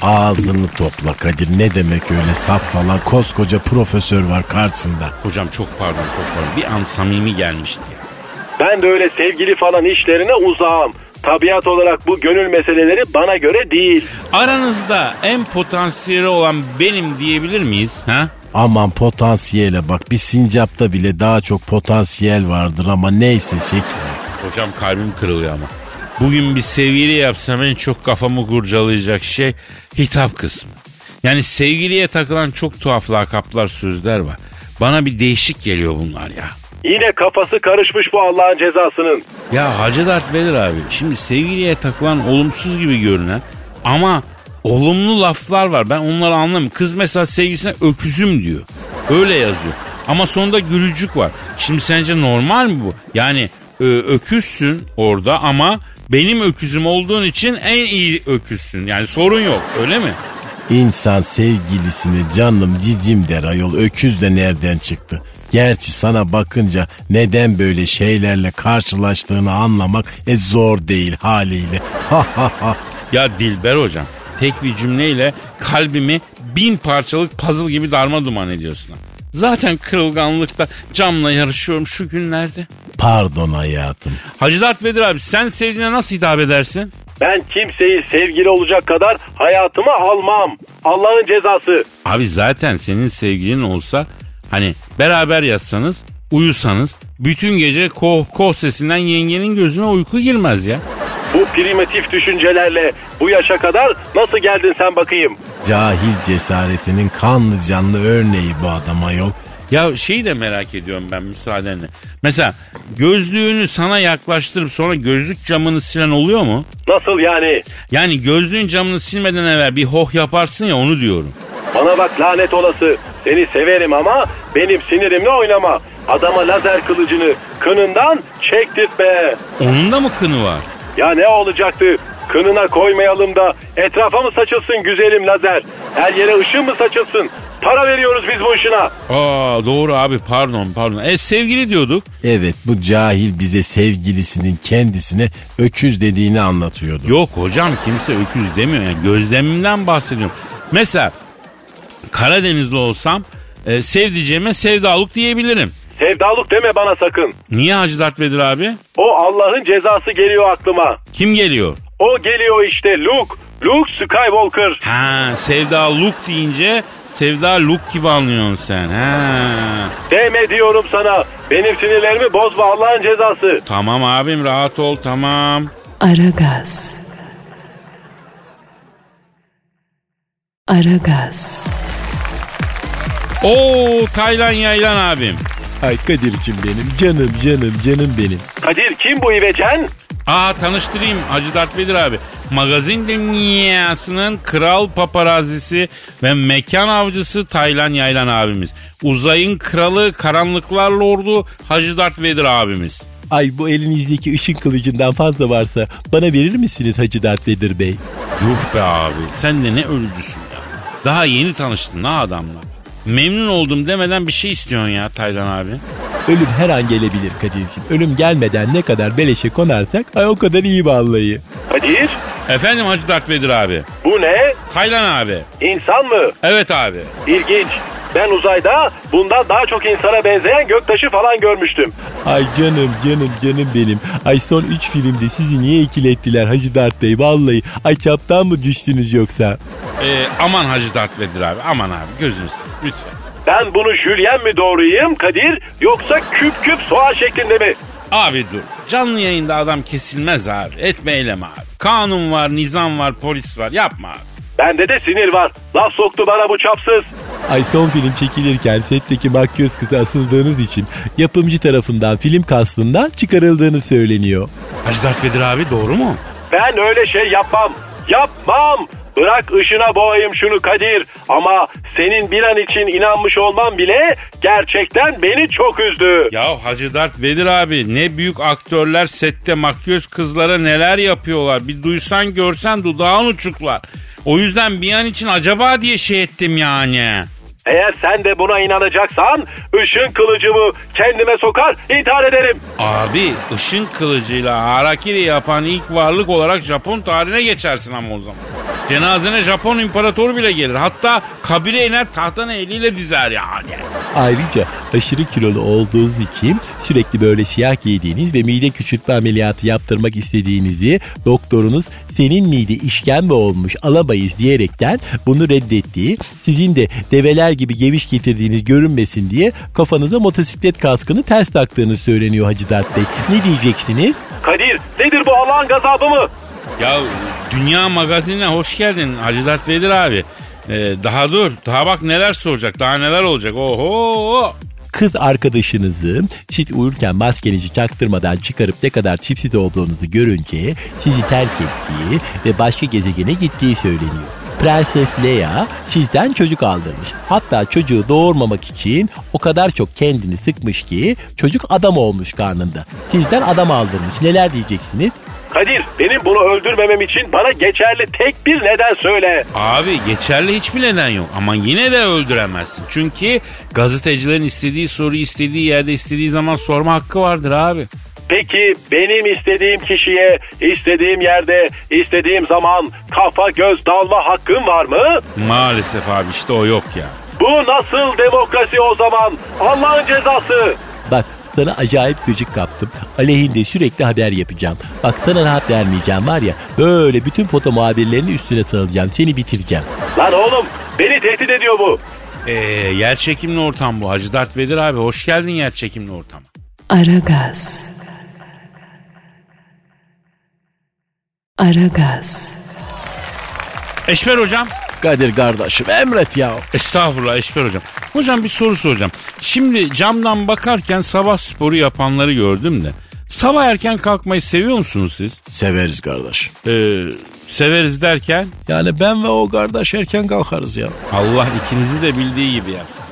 Ağzını 0.02 0.68
topla 0.68 1.14
Kadir 1.14 1.60
ne 1.60 1.76
demek 1.76 2.12
öyle 2.12 2.34
saf 2.34 2.62
falan 2.74 3.00
koskoca 3.06 3.60
profesör 3.60 4.24
var 4.24 4.48
karşısında. 4.48 5.10
Hocam 5.24 5.48
çok 5.48 5.80
pardon 5.80 6.04
çok 6.16 6.26
pardon. 6.36 6.58
Bir 6.58 6.64
an 6.76 6.84
samimi 6.84 7.36
gelmişti. 7.36 7.82
Ben 8.60 8.82
de 8.82 8.88
öyle 8.88 9.10
sevgili 9.10 9.56
falan 9.56 9.86
işlerine 9.86 10.34
uzağım. 10.34 10.92
Tabiat 11.24 11.68
olarak 11.68 12.08
bu 12.08 12.20
gönül 12.20 12.48
meseleleri 12.48 13.04
bana 13.14 13.38
göre 13.38 13.72
değil. 13.72 14.06
Aranızda 14.34 15.14
en 15.24 15.46
potansiyeli 15.46 16.28
olan 16.28 16.56
benim 16.80 17.20
diyebilir 17.20 17.62
miyiz? 17.62 17.92
Ha? 18.06 18.30
Aman 18.54 18.90
potansiyele 18.90 19.90
bak 19.90 20.12
bir 20.12 20.18
sincapta 20.18 20.94
bile 20.94 21.20
daha 21.20 21.42
çok 21.42 21.68
potansiyel 21.68 22.50
vardır 22.50 22.86
ama 22.90 23.12
neyse 23.12 23.56
şeker. 23.70 23.84
Hocam 24.50 24.70
kalbim 24.80 25.14
kırılıyor 25.20 25.54
ama. 25.54 25.66
Bugün 26.20 26.56
bir 26.56 26.62
sevgili 26.62 27.14
yapsam 27.14 27.64
en 27.64 27.76
çok 27.76 28.04
kafamı 28.06 28.48
kurcalayacak 28.48 29.24
şey 29.24 29.54
hitap 29.98 30.36
kısmı. 30.36 30.72
Yani 31.24 31.44
sevgiliye 31.44 32.08
takılan 32.08 32.52
çok 32.52 32.82
tuhaf 32.82 33.12
lakaplar 33.12 33.68
sözler 33.68 34.20
var. 34.20 34.36
Bana 34.82 35.06
bir 35.06 35.20
değişik 35.20 35.64
geliyor 35.64 35.96
bunlar 35.96 36.30
ya. 36.30 36.50
Yine 36.84 37.12
kafası 37.12 37.60
karışmış 37.60 38.14
bu 38.14 38.22
Allah'ın 38.22 38.58
cezasının. 38.58 39.24
Ya 39.54 39.80
Hacı 39.80 40.06
Dert 40.08 40.34
Vedir 40.34 40.54
abi 40.54 40.76
şimdi 40.90 41.16
sevgiliye 41.16 41.76
takılan 41.76 42.28
olumsuz 42.28 42.80
gibi 42.80 43.02
görünen 43.02 43.42
ama 43.84 44.24
olumlu 44.64 45.22
laflar 45.22 45.66
var. 45.68 45.90
Ben 45.90 46.00
onları 46.00 46.34
anlamıyorum. 46.36 46.70
Kız 46.70 46.94
mesela 46.94 47.26
sevgilisine 47.26 47.74
öküzüm 47.82 48.44
diyor. 48.44 48.62
Öyle 49.10 49.36
yazıyor. 49.36 49.74
Ama 50.08 50.26
sonunda 50.26 50.60
gülücük 50.60 51.18
var. 51.18 51.32
Şimdi 51.58 51.82
sence 51.82 52.22
normal 52.22 52.66
mi 52.70 52.80
bu? 52.86 52.94
Yani 53.14 53.50
ö- 53.80 54.04
öküzsün 54.08 54.84
orada 54.98 55.40
ama 55.40 55.80
benim 56.10 56.42
öküzüm 56.42 56.86
olduğun 56.86 57.24
için 57.24 57.56
en 57.56 57.86
iyi 57.86 58.22
öküzsün. 58.26 58.88
Yani 58.88 59.08
sorun 59.08 59.42
yok 59.42 59.62
öyle 59.82 60.00
mi? 60.00 60.14
İnsan 60.70 61.22
sevgilisine 61.22 62.24
canım 62.36 62.78
cicim 62.84 63.28
der 63.28 63.44
ayol 63.44 63.74
öküz 63.76 64.22
de 64.22 64.36
nereden 64.36 64.78
çıktı? 64.78 65.22
Gerçi 65.52 65.92
sana 65.92 66.34
bakınca 66.34 66.88
neden 67.10 67.60
böyle 67.60 67.86
şeylerle 67.86 68.52
karşılaştığını 68.52 69.52
anlamak 69.52 70.06
e 70.28 70.38
zor 70.38 70.88
değil 70.88 71.16
haliyle. 71.20 71.82
Ha 72.10 72.26
ha 72.36 72.52
ha. 72.60 72.78
Ya 73.12 73.40
Dilber 73.40 73.76
hocam 73.76 74.06
tek 74.40 74.64
bir 74.64 74.76
cümleyle 74.76 75.34
kalbimi 75.60 76.22
bin 76.56 76.78
parçalık 76.78 77.38
puzzle 77.38 77.72
gibi 77.72 77.92
darma 77.92 78.26
duman 78.26 78.50
ediyorsun. 78.50 78.96
Zaten 79.34 79.78
kırılganlıkta 79.78 80.68
camla 80.94 81.32
yarışıyorum 81.32 81.88
şu 81.88 82.10
günlerde. 82.10 82.68
Pardon 82.98 83.50
hayatım. 83.50 84.14
Hacı 84.40 84.62
Dert 84.62 84.84
Vedir 84.84 85.02
abi 85.02 85.20
sen 85.20 85.50
sevdiğine 85.50 85.92
nasıl 85.92 86.16
hitap 86.16 86.40
edersin? 86.40 86.92
Ben 87.22 87.42
kimseyi 87.54 88.02
sevgili 88.04 88.50
olacak 88.50 88.86
kadar 88.88 89.18
hayatıma 89.36 89.92
almam. 90.00 90.58
Allah'ın 90.84 91.26
cezası. 91.26 91.84
Abi 92.06 92.28
zaten 92.28 92.78
senin 92.78 93.08
sevgilin 93.08 93.62
olsa 93.62 94.08
hani 94.52 94.74
beraber 95.00 95.44
yatsanız 95.44 96.02
uyusanız 96.32 96.96
bütün 97.20 97.58
gece 97.58 97.90
koh 97.90 98.26
koh 98.34 98.54
sesinden 98.54 98.98
yengenin 98.98 99.56
gözüne 99.56 99.86
uyku 99.86 100.20
girmez 100.20 100.66
ya. 100.66 100.80
Bu 101.38 101.46
primitif 101.46 102.12
düşüncelerle 102.12 102.92
bu 103.20 103.30
yaşa 103.30 103.58
kadar 103.58 103.94
nasıl 104.16 104.38
geldin 104.38 104.74
sen 104.78 104.96
bakayım? 104.96 105.38
Cahil 105.68 106.14
cesaretinin 106.26 107.10
kanlı 107.10 107.62
canlı 107.68 108.06
örneği 108.06 108.52
bu 108.64 108.68
adam 108.70 109.04
ayol. 109.04 109.30
Ya 109.72 109.96
şeyi 109.96 110.26
de 110.26 110.34
merak 110.34 110.76
ediyorum 110.76 111.08
ben 111.12 111.24
müsaadenle. 111.24 111.86
Mesela 112.24 112.54
gözlüğünü 112.98 113.68
sana 113.68 114.00
yaklaştırıp 114.00 114.72
sonra 114.72 114.96
gözlük 114.96 115.46
camını 115.46 115.82
silen 115.82 116.10
oluyor 116.10 116.42
mu? 116.42 116.66
Nasıl 116.88 117.20
yani? 117.20 117.62
Yani 117.92 118.22
gözlüğün 118.22 118.68
camını 118.68 119.00
silmeden 119.00 119.44
evvel 119.44 119.76
bir 119.76 119.86
hoh 119.86 120.14
yaparsın 120.14 120.66
ya 120.66 120.76
onu 120.76 121.00
diyorum. 121.00 121.34
Bana 121.76 121.98
bak 121.98 122.20
lanet 122.20 122.54
olası. 122.54 122.98
Seni 123.24 123.46
severim 123.46 123.94
ama 123.94 124.26
benim 124.56 124.82
sinirimle 124.82 125.30
oynama. 125.30 125.80
Adama 126.08 126.48
lazer 126.48 126.86
kılıcını 126.86 127.34
kınından 127.60 128.24
çektirtme. 128.42 129.36
Onun 129.60 129.92
da 129.92 130.00
mı 130.00 130.12
kını 130.20 130.44
var? 130.44 130.60
Ya 130.98 131.12
ne 131.12 131.28
olacaktı? 131.28 131.96
Kınına 132.28 132.68
koymayalım 132.68 133.36
da 133.36 133.54
etrafa 133.78 134.22
mı 134.22 134.32
saçılsın 134.32 134.84
güzelim 134.84 135.28
lazer? 135.28 135.64
Her 135.96 136.14
yere 136.14 136.40
ışın 136.40 136.66
mı 136.66 136.76
saçılsın? 136.76 137.30
Para 137.62 137.88
veriyoruz 137.88 138.24
biz 138.34 138.42
bu 138.42 138.52
ışına. 138.52 138.92
Aa 139.10 139.66
doğru 139.66 139.96
abi 139.96 140.20
pardon 140.20 140.68
pardon. 140.76 141.04
E 141.04 141.18
sevgili 141.18 141.70
diyorduk. 141.70 142.04
Evet 142.24 142.56
bu 142.66 142.82
cahil 142.82 143.40
bize 143.40 143.64
sevgilisinin 143.64 144.60
kendisine 144.64 145.30
öküz 145.60 146.02
dediğini 146.02 146.42
anlatıyordu. 146.42 147.04
Yok 147.08 147.30
hocam 147.36 147.72
kimse 147.86 148.14
öküz 148.14 148.56
demiyor. 148.56 148.84
Yani 148.84 149.04
gözlemimden 149.04 149.88
bahsediyorum. 149.88 150.36
Mesela 150.72 151.12
Karadenizli 152.12 152.76
olsam 152.76 153.24
e, 153.66 153.82
sevdiceğime 153.82 154.54
sevdalık 154.54 155.16
diyebilirim. 155.16 155.72
Sevdalık 156.00 156.52
deme 156.52 156.76
bana 156.76 156.96
sakın. 156.96 157.34
Niye 157.52 157.74
Hacı 157.76 158.00
Dert 158.00 158.20
Vedir 158.20 158.38
abi? 158.40 158.74
O 158.98 159.16
Allah'ın 159.16 159.64
cezası 159.64 160.12
geliyor 160.12 160.50
aklıma. 160.50 160.98
Kim 161.14 161.34
geliyor? 161.34 161.78
O 162.00 162.18
geliyor 162.22 162.64
işte 162.64 162.90
Luke. 163.00 163.36
Luke 163.66 163.92
Skywalker. 163.94 164.80
Ha 164.84 165.36
sevda 165.36 165.96
Luke 165.98 166.18
deyince 166.28 166.84
sevda 167.14 167.52
Luke 167.52 167.84
gibi 167.94 168.10
anlıyorsun 168.10 168.56
sen. 168.56 168.88
Ha. 168.88 169.10
Deme 170.12 170.50
diyorum 170.50 170.86
sana. 170.92 171.24
Benim 171.52 171.76
sinirlerimi 171.76 172.34
bozma 172.34 172.64
Allah'ın 172.66 173.02
cezası. 173.02 173.62
Tamam 173.66 174.04
abim 174.04 174.44
rahat 174.46 174.80
ol 174.80 174.96
tamam. 174.96 175.66
Aragaz. 176.02 177.02
Aragaz. 180.68 181.64
Oo 183.44 184.06
Taylan 184.16 184.52
Yaylan 184.52 184.98
abim. 184.98 185.36
Ay 185.84 185.98
Kadir'cim 185.98 186.56
benim 186.64 186.98
canım 187.00 187.32
canım 187.44 187.74
canım 187.86 188.16
benim. 188.18 188.40
Kadir 188.62 188.94
kim 189.00 189.22
bu 189.22 189.34
İvecen? 189.34 189.88
Aa 190.28 190.54
tanıştırayım 190.54 191.18
Hacı 191.30 191.54
Dert 191.54 191.78
Vedir 191.78 191.96
abi. 191.96 192.20
Magazin 192.52 193.08
dünyasının 193.08 194.40
kral 194.44 194.90
paparazisi 194.90 195.90
ve 196.24 196.34
mekan 196.34 196.88
avcısı 196.88 197.46
Taylan 197.46 197.94
Yaylan 197.94 198.28
abimiz. 198.28 198.70
Uzayın 199.04 199.58
kralı, 199.58 200.14
karanlıklar 200.14 200.92
lordu 200.92 201.46
Hacı 201.70 201.98
Dert 201.98 202.22
Vedir 202.22 202.44
abimiz. 202.44 203.02
Ay 203.32 203.50
bu 203.54 203.70
elinizdeki 203.70 204.34
ışın 204.34 204.54
kılıcından 204.54 205.12
fazla 205.12 205.50
varsa 205.50 205.88
bana 206.12 206.26
verir 206.26 206.56
misiniz 206.56 207.00
Hacı 207.00 207.24
Dert 207.24 207.48
Vedir 207.48 207.80
Bey? 207.80 207.96
Yuh 208.42 208.76
be 208.76 208.82
abi 208.82 209.14
sen 209.38 209.64
de 209.64 209.76
ne 209.76 209.86
ölücüsün 209.86 210.40
ya. 210.40 210.60
Daha 211.06 211.26
yeni 211.26 211.54
tanıştın 211.54 212.04
ha 212.04 212.20
adamla. 212.20 212.67
Memnun 213.08 213.48
oldum 213.48 213.88
demeden 213.88 214.28
bir 214.28 214.32
şey 214.32 214.52
istiyorsun 214.52 214.90
ya 214.90 215.10
Taylan 215.10 215.48
abi. 215.48 215.70
Ölüm 216.28 216.48
her 216.58 216.70
an 216.70 216.88
gelebilir 216.90 217.32
Kadir'cim. 217.42 217.84
Ölüm 217.90 218.16
gelmeden 218.16 218.74
ne 218.74 218.82
kadar 218.82 219.18
beleşe 219.18 219.50
konarsak 219.50 220.06
ay 220.16 220.26
o 220.28 220.36
kadar 220.36 220.64
iyi 220.64 220.86
vallahi. 220.86 221.40
Kadir 221.70 222.10
Efendim 222.50 222.86
Hacı 222.86 223.08
Dert 223.08 223.30
Vedir 223.30 223.50
abi. 223.50 223.84
bu 224.06 224.22
ne? 224.22 224.36
Taylan 224.74 225.04
abi. 225.26 225.38
İnsan 225.62 226.06
mı? 226.06 226.32
Evet 226.44 226.72
abi. 226.72 226.98
İlginç. 227.28 227.68
Ben 228.16 228.30
uzayda 228.30 228.92
bundan 229.12 229.50
daha 229.50 229.66
çok 229.66 229.86
insana 229.86 230.24
benzeyen 230.24 230.68
göktaşı 230.68 231.10
falan 231.10 231.38
görmüştüm. 231.38 231.92
Ay 232.26 232.44
canım 232.58 232.92
canım 233.06 233.32
canım 233.44 233.68
benim. 233.76 234.00
Ay 234.26 234.40
son 234.40 234.64
3 234.64 234.90
filmde 234.90 235.30
sizi 235.30 235.62
niye 235.62 235.82
ikilettiler 235.82 236.46
Hacı 236.48 236.76
Dert 236.76 237.02
Bey 237.02 237.20
vallahi. 237.20 237.62
Ay 237.84 237.96
çaptan 237.96 238.48
mı 238.48 238.64
düştünüz 238.64 239.14
yoksa? 239.14 239.58
Ee, 240.04 240.26
aman 240.40 240.66
Hacı 240.66 240.94
Dert 240.94 241.20
Vedir 241.20 241.42
abi 241.42 241.60
aman 241.68 241.90
abi 241.90 242.10
gözünü 242.20 242.50
seveyim 242.50 242.78
lütfen. 242.84 243.18
Ben 243.48 243.74
bunu 243.74 243.94
jülyen 243.94 244.44
mi 244.44 244.58
doğrayayım 244.58 245.16
Kadir 245.16 245.62
yoksa 245.82 246.20
küp 246.32 246.64
küp 246.64 246.80
soğan 246.82 247.14
şeklinde 247.14 247.58
mi? 247.58 247.74
Abi 248.12 248.46
dur. 248.54 248.60
Canlı 248.90 249.20
yayında 249.20 249.56
adam 249.56 249.82
kesilmez 249.82 250.48
abi. 250.48 250.74
Etme 250.80 251.12
eyleme 251.12 251.46
abi. 251.46 251.66
Kanun 251.80 252.32
var, 252.32 252.50
nizam 252.56 253.00
var, 253.00 253.14
polis 253.14 253.60
var. 253.60 253.72
Yapma 253.72 254.10
abi. 254.10 254.18
Bende 254.60 254.88
de 254.90 255.00
sinir 255.00 255.34
var. 255.34 255.52
Laf 255.76 255.94
soktu 255.94 256.24
bana 256.28 256.50
bu 256.50 256.58
çapsız. 256.58 257.06
Ay 257.50 257.64
son 257.72 257.90
film 257.90 258.14
çekilirken 258.20 258.82
setteki 258.82 259.30
makyöz 259.30 259.76
kızı 259.76 259.98
asıldığınız 260.00 260.60
için 260.60 260.86
yapımcı 261.18 261.60
tarafından 261.60 262.18
film 262.18 262.44
kastından 262.44 263.10
çıkarıldığını 263.10 263.82
söyleniyor. 263.82 264.50
Hacı 264.86 265.04
Dert 265.04 265.24
Vedir 265.24 265.42
abi 265.42 265.70
doğru 265.72 265.96
mu? 265.96 266.16
Ben 266.52 266.78
öyle 266.88 267.06
şey 267.06 267.28
yapmam. 267.28 267.74
Yapmam. 268.10 268.88
Bırak 269.18 269.52
ışına 269.54 269.96
boğayım 269.96 270.36
şunu 270.36 270.60
Kadir. 270.62 271.06
Ama 271.30 271.68
senin 271.98 272.32
bir 272.32 272.44
an 272.44 272.58
için 272.58 272.98
inanmış 272.98 273.38
olman 273.38 273.78
bile 273.78 274.16
gerçekten 274.42 275.22
beni 275.22 275.50
çok 275.50 275.80
üzdü. 275.80 276.28
Ya 276.32 276.64
Hacı 276.64 276.94
Dert 276.94 277.22
Vedir 277.22 277.46
abi 277.46 277.96
ne 277.96 278.18
büyük 278.18 278.40
aktörler 278.40 279.08
sette 279.08 279.54
makyöz 279.54 280.08
kızlara 280.08 280.58
neler 280.58 280.98
yapıyorlar. 280.98 281.68
Bir 281.68 281.84
duysan 281.84 282.34
görsen 282.34 282.84
dudağın 282.84 283.26
uçuklar. 283.26 283.82
O 284.28 284.40
yüzden 284.40 284.82
bir 284.82 284.94
an 284.94 285.06
için 285.06 285.28
acaba 285.28 285.82
diye 285.82 285.98
şey 285.98 286.24
ettim 286.24 286.58
yani. 286.58 287.24
Eğer 287.68 287.92
sen 288.02 288.24
de 288.24 288.38
buna 288.38 288.60
inanacaksan 288.60 289.48
ışın 289.84 290.12
kılıcımı 290.14 290.72
kendime 290.94 291.38
sokar 291.38 291.76
intihar 291.90 292.24
ederim. 292.24 292.58
Abi 292.80 293.34
ışın 293.56 293.88
kılıcıyla 293.98 294.74
harakiri 294.74 295.22
yapan 295.22 295.64
ilk 295.64 295.92
varlık 295.92 296.30
olarak 296.30 296.62
Japon 296.62 297.00
tarihine 297.02 297.44
geçersin 297.44 297.94
ama 297.94 298.16
o 298.16 298.20
zaman. 298.20 298.38
Cenazene 298.90 299.42
Japon 299.42 299.80
imparatoru 299.80 300.38
bile 300.38 300.52
gelir. 300.52 300.76
Hatta 300.76 301.22
kabire 301.42 301.88
iner 301.88 302.08
tahtını 302.14 302.54
eliyle 302.54 302.96
dizer 302.96 303.32
yani. 303.32 303.68
Ayrıca 304.16 304.66
aşırı 304.94 305.26
kilolu 305.26 305.62
olduğunuz 305.62 306.20
için 306.20 306.60
sürekli 306.84 307.22
böyle 307.22 307.46
siyah 307.46 307.82
giydiğiniz 307.82 308.34
ve 308.34 308.44
mide 308.44 308.70
küçültme 308.70 309.14
ameliyatı 309.14 309.68
yaptırmak 309.68 310.16
istediğinizi 310.16 311.00
doktorunuz 311.26 311.86
senin 312.12 312.50
mide 312.50 312.74
işkembe 312.74 313.34
olmuş 313.34 313.76
alamayız 313.82 314.38
diyerekten 314.38 315.00
bunu 315.26 315.50
reddettiği 315.50 316.18
sizin 316.44 316.76
de 316.76 316.88
develer 317.12 317.52
gibi 317.58 317.78
geviş 317.78 318.10
getirdiğiniz 318.10 318.64
görünmesin 318.64 319.30
diye 319.30 319.52
kafanıza 319.74 320.20
motosiklet 320.20 320.80
kaskını 320.80 321.24
ters 321.24 321.50
taktığınız 321.50 322.02
söyleniyor 322.02 322.46
Hacı 322.46 322.70
Dert 322.70 322.98
Bey. 322.98 323.04
Ne 323.30 323.44
diyeceksiniz? 323.44 324.16
Kadir 324.44 324.80
nedir 325.00 325.22
bu 325.26 325.36
Allah'ın 325.36 325.68
gazabı 325.68 326.10
mı? 326.10 326.28
Ya 326.82 327.00
Dünya 327.52 327.90
Magazinine 327.90 328.48
hoş 328.48 328.78
geldin 328.78 329.16
Hacı 329.16 329.46
Dert 329.46 329.68
Vedir 329.68 329.90
abi. 329.90 330.24
Ee, 330.70 330.74
daha 331.04 331.32
dur. 331.32 331.52
Daha 331.66 331.86
bak 331.86 332.02
neler 332.02 332.34
soracak. 332.34 332.80
Daha 332.80 332.98
neler 332.98 333.24
olacak. 333.24 333.54
Oho. 333.56 334.54
Kız 334.92 335.16
arkadaşınızı 335.16 336.24
siz 336.50 336.72
uyurken 336.72 337.16
maskenizi 337.16 337.74
çaktırmadan 337.74 338.38
çıkarıp 338.38 338.76
ne 338.84 338.90
kadar 338.90 339.18
çipsiz 339.18 339.56
olduğunuzu 339.56 340.12
görünce 340.12 340.74
sizi 341.04 341.22
terk 341.30 341.52
ettiği 341.52 342.20
ve 342.46 342.60
başka 342.60 342.86
gezegene 342.86 343.34
gittiği 343.34 343.76
söyleniyor. 343.76 344.47
Prenses 344.60 345.24
Leia 345.24 345.68
sizden 345.86 346.34
çocuk 346.34 346.64
aldırmış. 346.64 347.10
Hatta 347.30 347.66
çocuğu 347.66 348.04
doğurmamak 348.10 348.64
için 348.70 349.10
o 349.34 349.40
kadar 349.40 349.70
çok 349.70 349.96
kendini 349.96 350.38
sıkmış 350.38 350.82
ki 350.84 351.16
çocuk 351.38 351.66
adam 351.70 351.98
olmuş 351.98 352.34
karnında. 352.34 352.86
Sizden 353.12 353.42
adam 353.42 353.72
aldırmış. 353.72 354.22
Neler 354.22 354.54
diyeceksiniz? 354.54 355.12
Kadir 355.50 355.84
benim 356.00 356.26
bunu 356.26 356.40
öldürmemem 356.40 357.02
için 357.02 357.34
bana 357.34 357.52
geçerli 357.52 358.06
tek 358.18 358.36
bir 358.46 358.58
neden 358.58 358.94
söyle. 359.00 359.44
Abi 359.56 360.00
geçerli 360.08 360.56
hiçbir 360.56 360.82
neden 360.82 361.10
yok. 361.10 361.26
Ama 361.38 361.56
yine 361.56 361.92
de 361.92 361.98
öldüremezsin. 361.98 362.84
Çünkü 362.90 363.40
gazetecilerin 363.74 364.42
istediği 364.42 364.88
soruyu 364.88 365.22
istediği 365.22 365.66
yerde 365.66 365.94
istediği 365.94 366.30
zaman 366.30 366.56
sorma 366.56 366.94
hakkı 366.94 367.20
vardır 367.20 367.52
abi. 367.52 367.88
Peki 368.30 368.76
benim 368.92 369.34
istediğim 369.34 369.80
kişiye, 369.80 370.38
istediğim 370.62 371.22
yerde, 371.22 371.70
istediğim 371.90 372.48
zaman 372.48 372.90
kafa 373.12 373.50
göz 373.50 373.86
dalma 373.86 374.26
hakkım 374.26 374.68
var 374.68 374.86
mı? 374.86 375.20
Maalesef 375.48 376.10
abi 376.10 376.28
işte 376.32 376.54
o 376.54 376.66
yok 376.66 376.84
ya. 376.96 377.08
Bu 377.40 377.72
nasıl 377.72 378.18
demokrasi 378.18 378.82
o 378.82 378.96
zaman? 378.96 379.34
Allah'ın 379.60 380.06
cezası. 380.06 380.76
Bak 381.12 381.26
sana 381.56 381.74
acayip 381.74 382.18
gıcık 382.26 382.56
kaptım. 382.56 382.92
Aleyhinde 383.20 383.64
sürekli 383.64 384.06
haber 384.06 384.32
yapacağım. 384.32 384.78
Bak 385.04 385.16
sana 385.26 385.46
rahat 385.46 385.70
vermeyeceğim 385.70 386.28
var 386.28 386.42
ya. 386.42 386.54
Böyle 386.78 387.26
bütün 387.26 387.48
foto 387.48 387.72
muhabirlerinin 387.72 388.34
üstüne 388.34 388.64
sarılacağım. 388.64 389.10
Seni 389.10 389.38
bitireceğim. 389.38 389.84
Lan 390.18 390.34
oğlum 390.34 390.66
beni 391.00 391.20
tehdit 391.20 391.50
ediyor 391.50 391.80
bu. 391.80 392.00
Ee, 392.48 392.54
yer 392.94 393.16
çekimli 393.16 393.60
ortam 393.60 394.02
bu. 394.02 394.10
Hacı 394.10 394.34
Dert 394.34 394.58
Vedir 394.58 394.78
abi 394.78 394.98
hoş 394.98 395.26
geldin 395.26 395.52
yer 395.52 395.72
çekimli 395.72 396.12
ortama. 396.12 396.44
Aragaz. 396.90 397.90
Aragaz. 401.58 402.58
Eşver 404.08 404.38
hocam. 404.38 404.68
Kadir 405.02 405.36
kardeşim 405.36 405.90
emret 405.90 406.38
ya. 406.38 406.52
Estağfurullah 406.74 407.38
Eşber 407.38 407.66
hocam. 407.66 407.82
Hocam 408.14 408.44
bir 408.44 408.48
soru 408.50 408.76
soracağım. 408.76 409.12
Şimdi 409.42 409.94
camdan 409.94 410.48
bakarken 410.48 411.02
sabah 411.02 411.38
sporu 411.38 411.76
yapanları 411.76 412.34
gördüm 412.34 412.84
de. 412.84 412.92
Sabah 413.30 413.66
erken 413.66 413.98
kalkmayı 413.98 414.42
seviyor 414.42 414.78
musunuz 414.78 415.14
siz? 415.14 415.42
Severiz 415.52 416.02
kardeş. 416.02 416.52
Ee, 416.68 417.04
severiz 417.48 418.02
derken 418.02 418.48
Yani 418.68 419.00
ben 419.00 419.24
ve 419.24 419.28
o 419.28 419.50
kardeş 419.50 419.94
erken 419.94 420.28
kalkarız 420.28 420.78
ya. 420.78 420.88
Allah 421.14 421.48
ikinizi 421.66 422.02
de 422.02 422.18
bildiği 422.18 422.52
gibi 422.52 422.72
yapsın. 422.72 423.06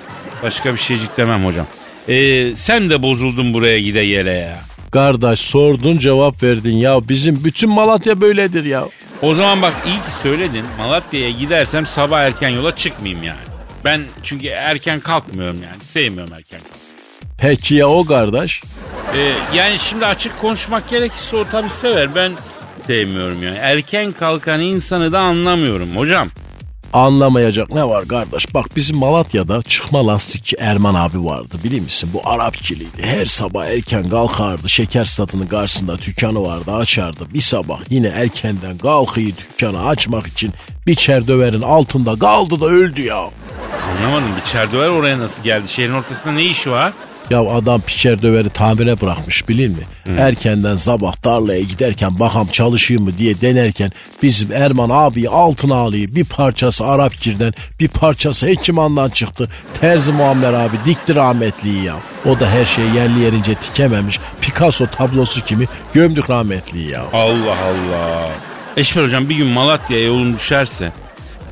Başka 0.43 0.73
bir 0.73 0.79
şeycik 0.79 1.17
demem 1.17 1.45
hocam. 1.45 1.65
Ee, 2.08 2.55
sen 2.55 2.89
de 2.89 3.03
bozuldun 3.03 3.53
buraya 3.53 3.79
gide 3.79 3.99
yere 4.01 4.34
ya. 4.34 4.58
Kardeş 4.95 5.39
sordun 5.39 5.97
cevap 5.97 6.43
verdin 6.43 6.75
ya. 6.75 7.10
Bizim 7.10 7.43
bütün 7.43 7.69
Malatya 7.69 8.21
böyledir 8.21 8.65
ya. 8.65 8.86
O 9.21 9.34
zaman 9.34 9.62
bak 9.62 9.73
iyi 9.86 9.95
ki 9.95 10.12
söyledin. 10.23 10.65
Malatya'ya 10.77 11.29
gidersem 11.29 11.86
sabah 11.86 12.19
erken 12.19 12.49
yola 12.49 12.75
çıkmayayım 12.75 13.23
yani. 13.23 13.39
Ben 13.86 14.01
çünkü 14.23 14.47
erken 14.47 14.99
kalkmıyorum 14.99 15.63
yani. 15.63 15.84
Sevmiyorum 15.84 16.34
erken. 16.34 16.60
Peki 17.38 17.75
ya 17.75 17.89
o 17.89 18.05
kardeş? 18.05 18.62
Ee, 19.15 19.34
yani 19.53 19.79
şimdi 19.79 20.05
açık 20.05 20.39
konuşmak 20.39 20.89
gerekirse 20.89 21.38
o 21.38 21.43
tabii 21.51 21.69
sever. 21.69 22.15
Ben 22.15 22.34
sevmiyorum 22.88 23.43
yani. 23.43 23.58
Erken 23.58 24.12
kalkan 24.12 24.62
insanı 24.62 25.12
da 25.12 25.19
anlamıyorum 25.19 25.97
hocam. 25.97 26.29
Anlamayacak 26.95 27.69
ne 27.69 27.84
var 27.89 28.08
kardeş? 28.08 28.53
Bak 28.53 28.65
bizim 28.75 28.97
Malatya'da 28.97 29.62
çıkma 29.62 30.08
lastikçi 30.08 30.55
Erman 30.60 30.95
abi 30.95 31.25
vardı 31.25 31.55
biliyor 31.63 31.84
musun? 31.84 32.10
Bu 32.13 32.29
Arap 32.29 32.58
kiliydi. 32.58 33.01
Her 33.01 33.25
sabah 33.25 33.65
erken 33.65 34.10
kalkardı. 34.10 34.69
Şeker 34.69 35.05
statının 35.05 35.47
karşısında 35.47 35.97
dükkanı 35.99 36.43
vardı 36.43 36.71
açardı. 36.73 37.25
Bir 37.34 37.41
sabah 37.41 37.79
yine 37.89 38.08
erkenden 38.08 38.77
kalkıyı 38.77 39.34
dükkanı 39.38 39.88
açmak 39.88 40.27
için 40.27 40.53
bir 40.88 40.95
çerdöverin 40.95 41.62
altında 41.62 42.19
kaldı 42.19 42.62
da 42.62 42.65
öldü 42.65 43.01
ya. 43.01 43.29
Anlamadım 43.97 44.36
bir 44.41 44.51
çerdover 44.51 44.88
oraya 44.88 45.19
nasıl 45.19 45.43
geldi? 45.43 45.67
Şehrin 45.67 45.93
ortasında 45.93 46.34
ne 46.34 46.43
işi 46.43 46.71
var? 46.71 46.93
Ya 47.29 47.39
adam 47.39 47.81
piçer 47.81 48.21
döveri 48.21 48.49
tamire 48.49 49.01
bırakmış 49.01 49.49
bilir 49.49 49.67
mi? 49.67 49.83
Erkenden 50.17 50.75
sabah 50.75 51.13
tarlaya 51.13 51.61
giderken 51.61 52.19
bakam 52.19 52.47
çalışıyor 52.47 53.01
mu 53.01 53.09
diye 53.17 53.41
denerken 53.41 53.91
bizim 54.23 54.51
Erman 54.51 54.89
abi 54.89 55.29
altına 55.29 55.75
alıyor. 55.75 56.07
Bir 56.15 56.25
parçası 56.25 56.85
Arap 56.85 57.13
kirden 57.13 57.53
bir 57.79 57.88
parçası 57.88 58.47
Hekiman'dan 58.47 59.09
çıktı. 59.09 59.49
Terzi 59.81 60.11
Muammer 60.11 60.53
abi 60.53 60.77
dikti 60.85 61.15
rahmetliyi 61.15 61.83
ya. 61.83 61.95
O 62.25 62.39
da 62.39 62.49
her 62.49 62.65
şeyi 62.65 62.95
yerli 62.95 63.19
yerince 63.19 63.55
tikememiş. 63.55 64.19
Picasso 64.41 64.85
tablosu 64.85 65.45
kimi 65.45 65.65
gömdük 65.93 66.29
rahmetliyi 66.29 66.91
ya. 66.91 67.03
Allah 67.13 67.57
Allah. 67.65 68.29
Eşber 68.77 69.03
hocam 69.03 69.29
bir 69.29 69.35
gün 69.35 69.47
Malatya'ya 69.47 70.05
yolum 70.05 70.35
düşerse 70.35 70.91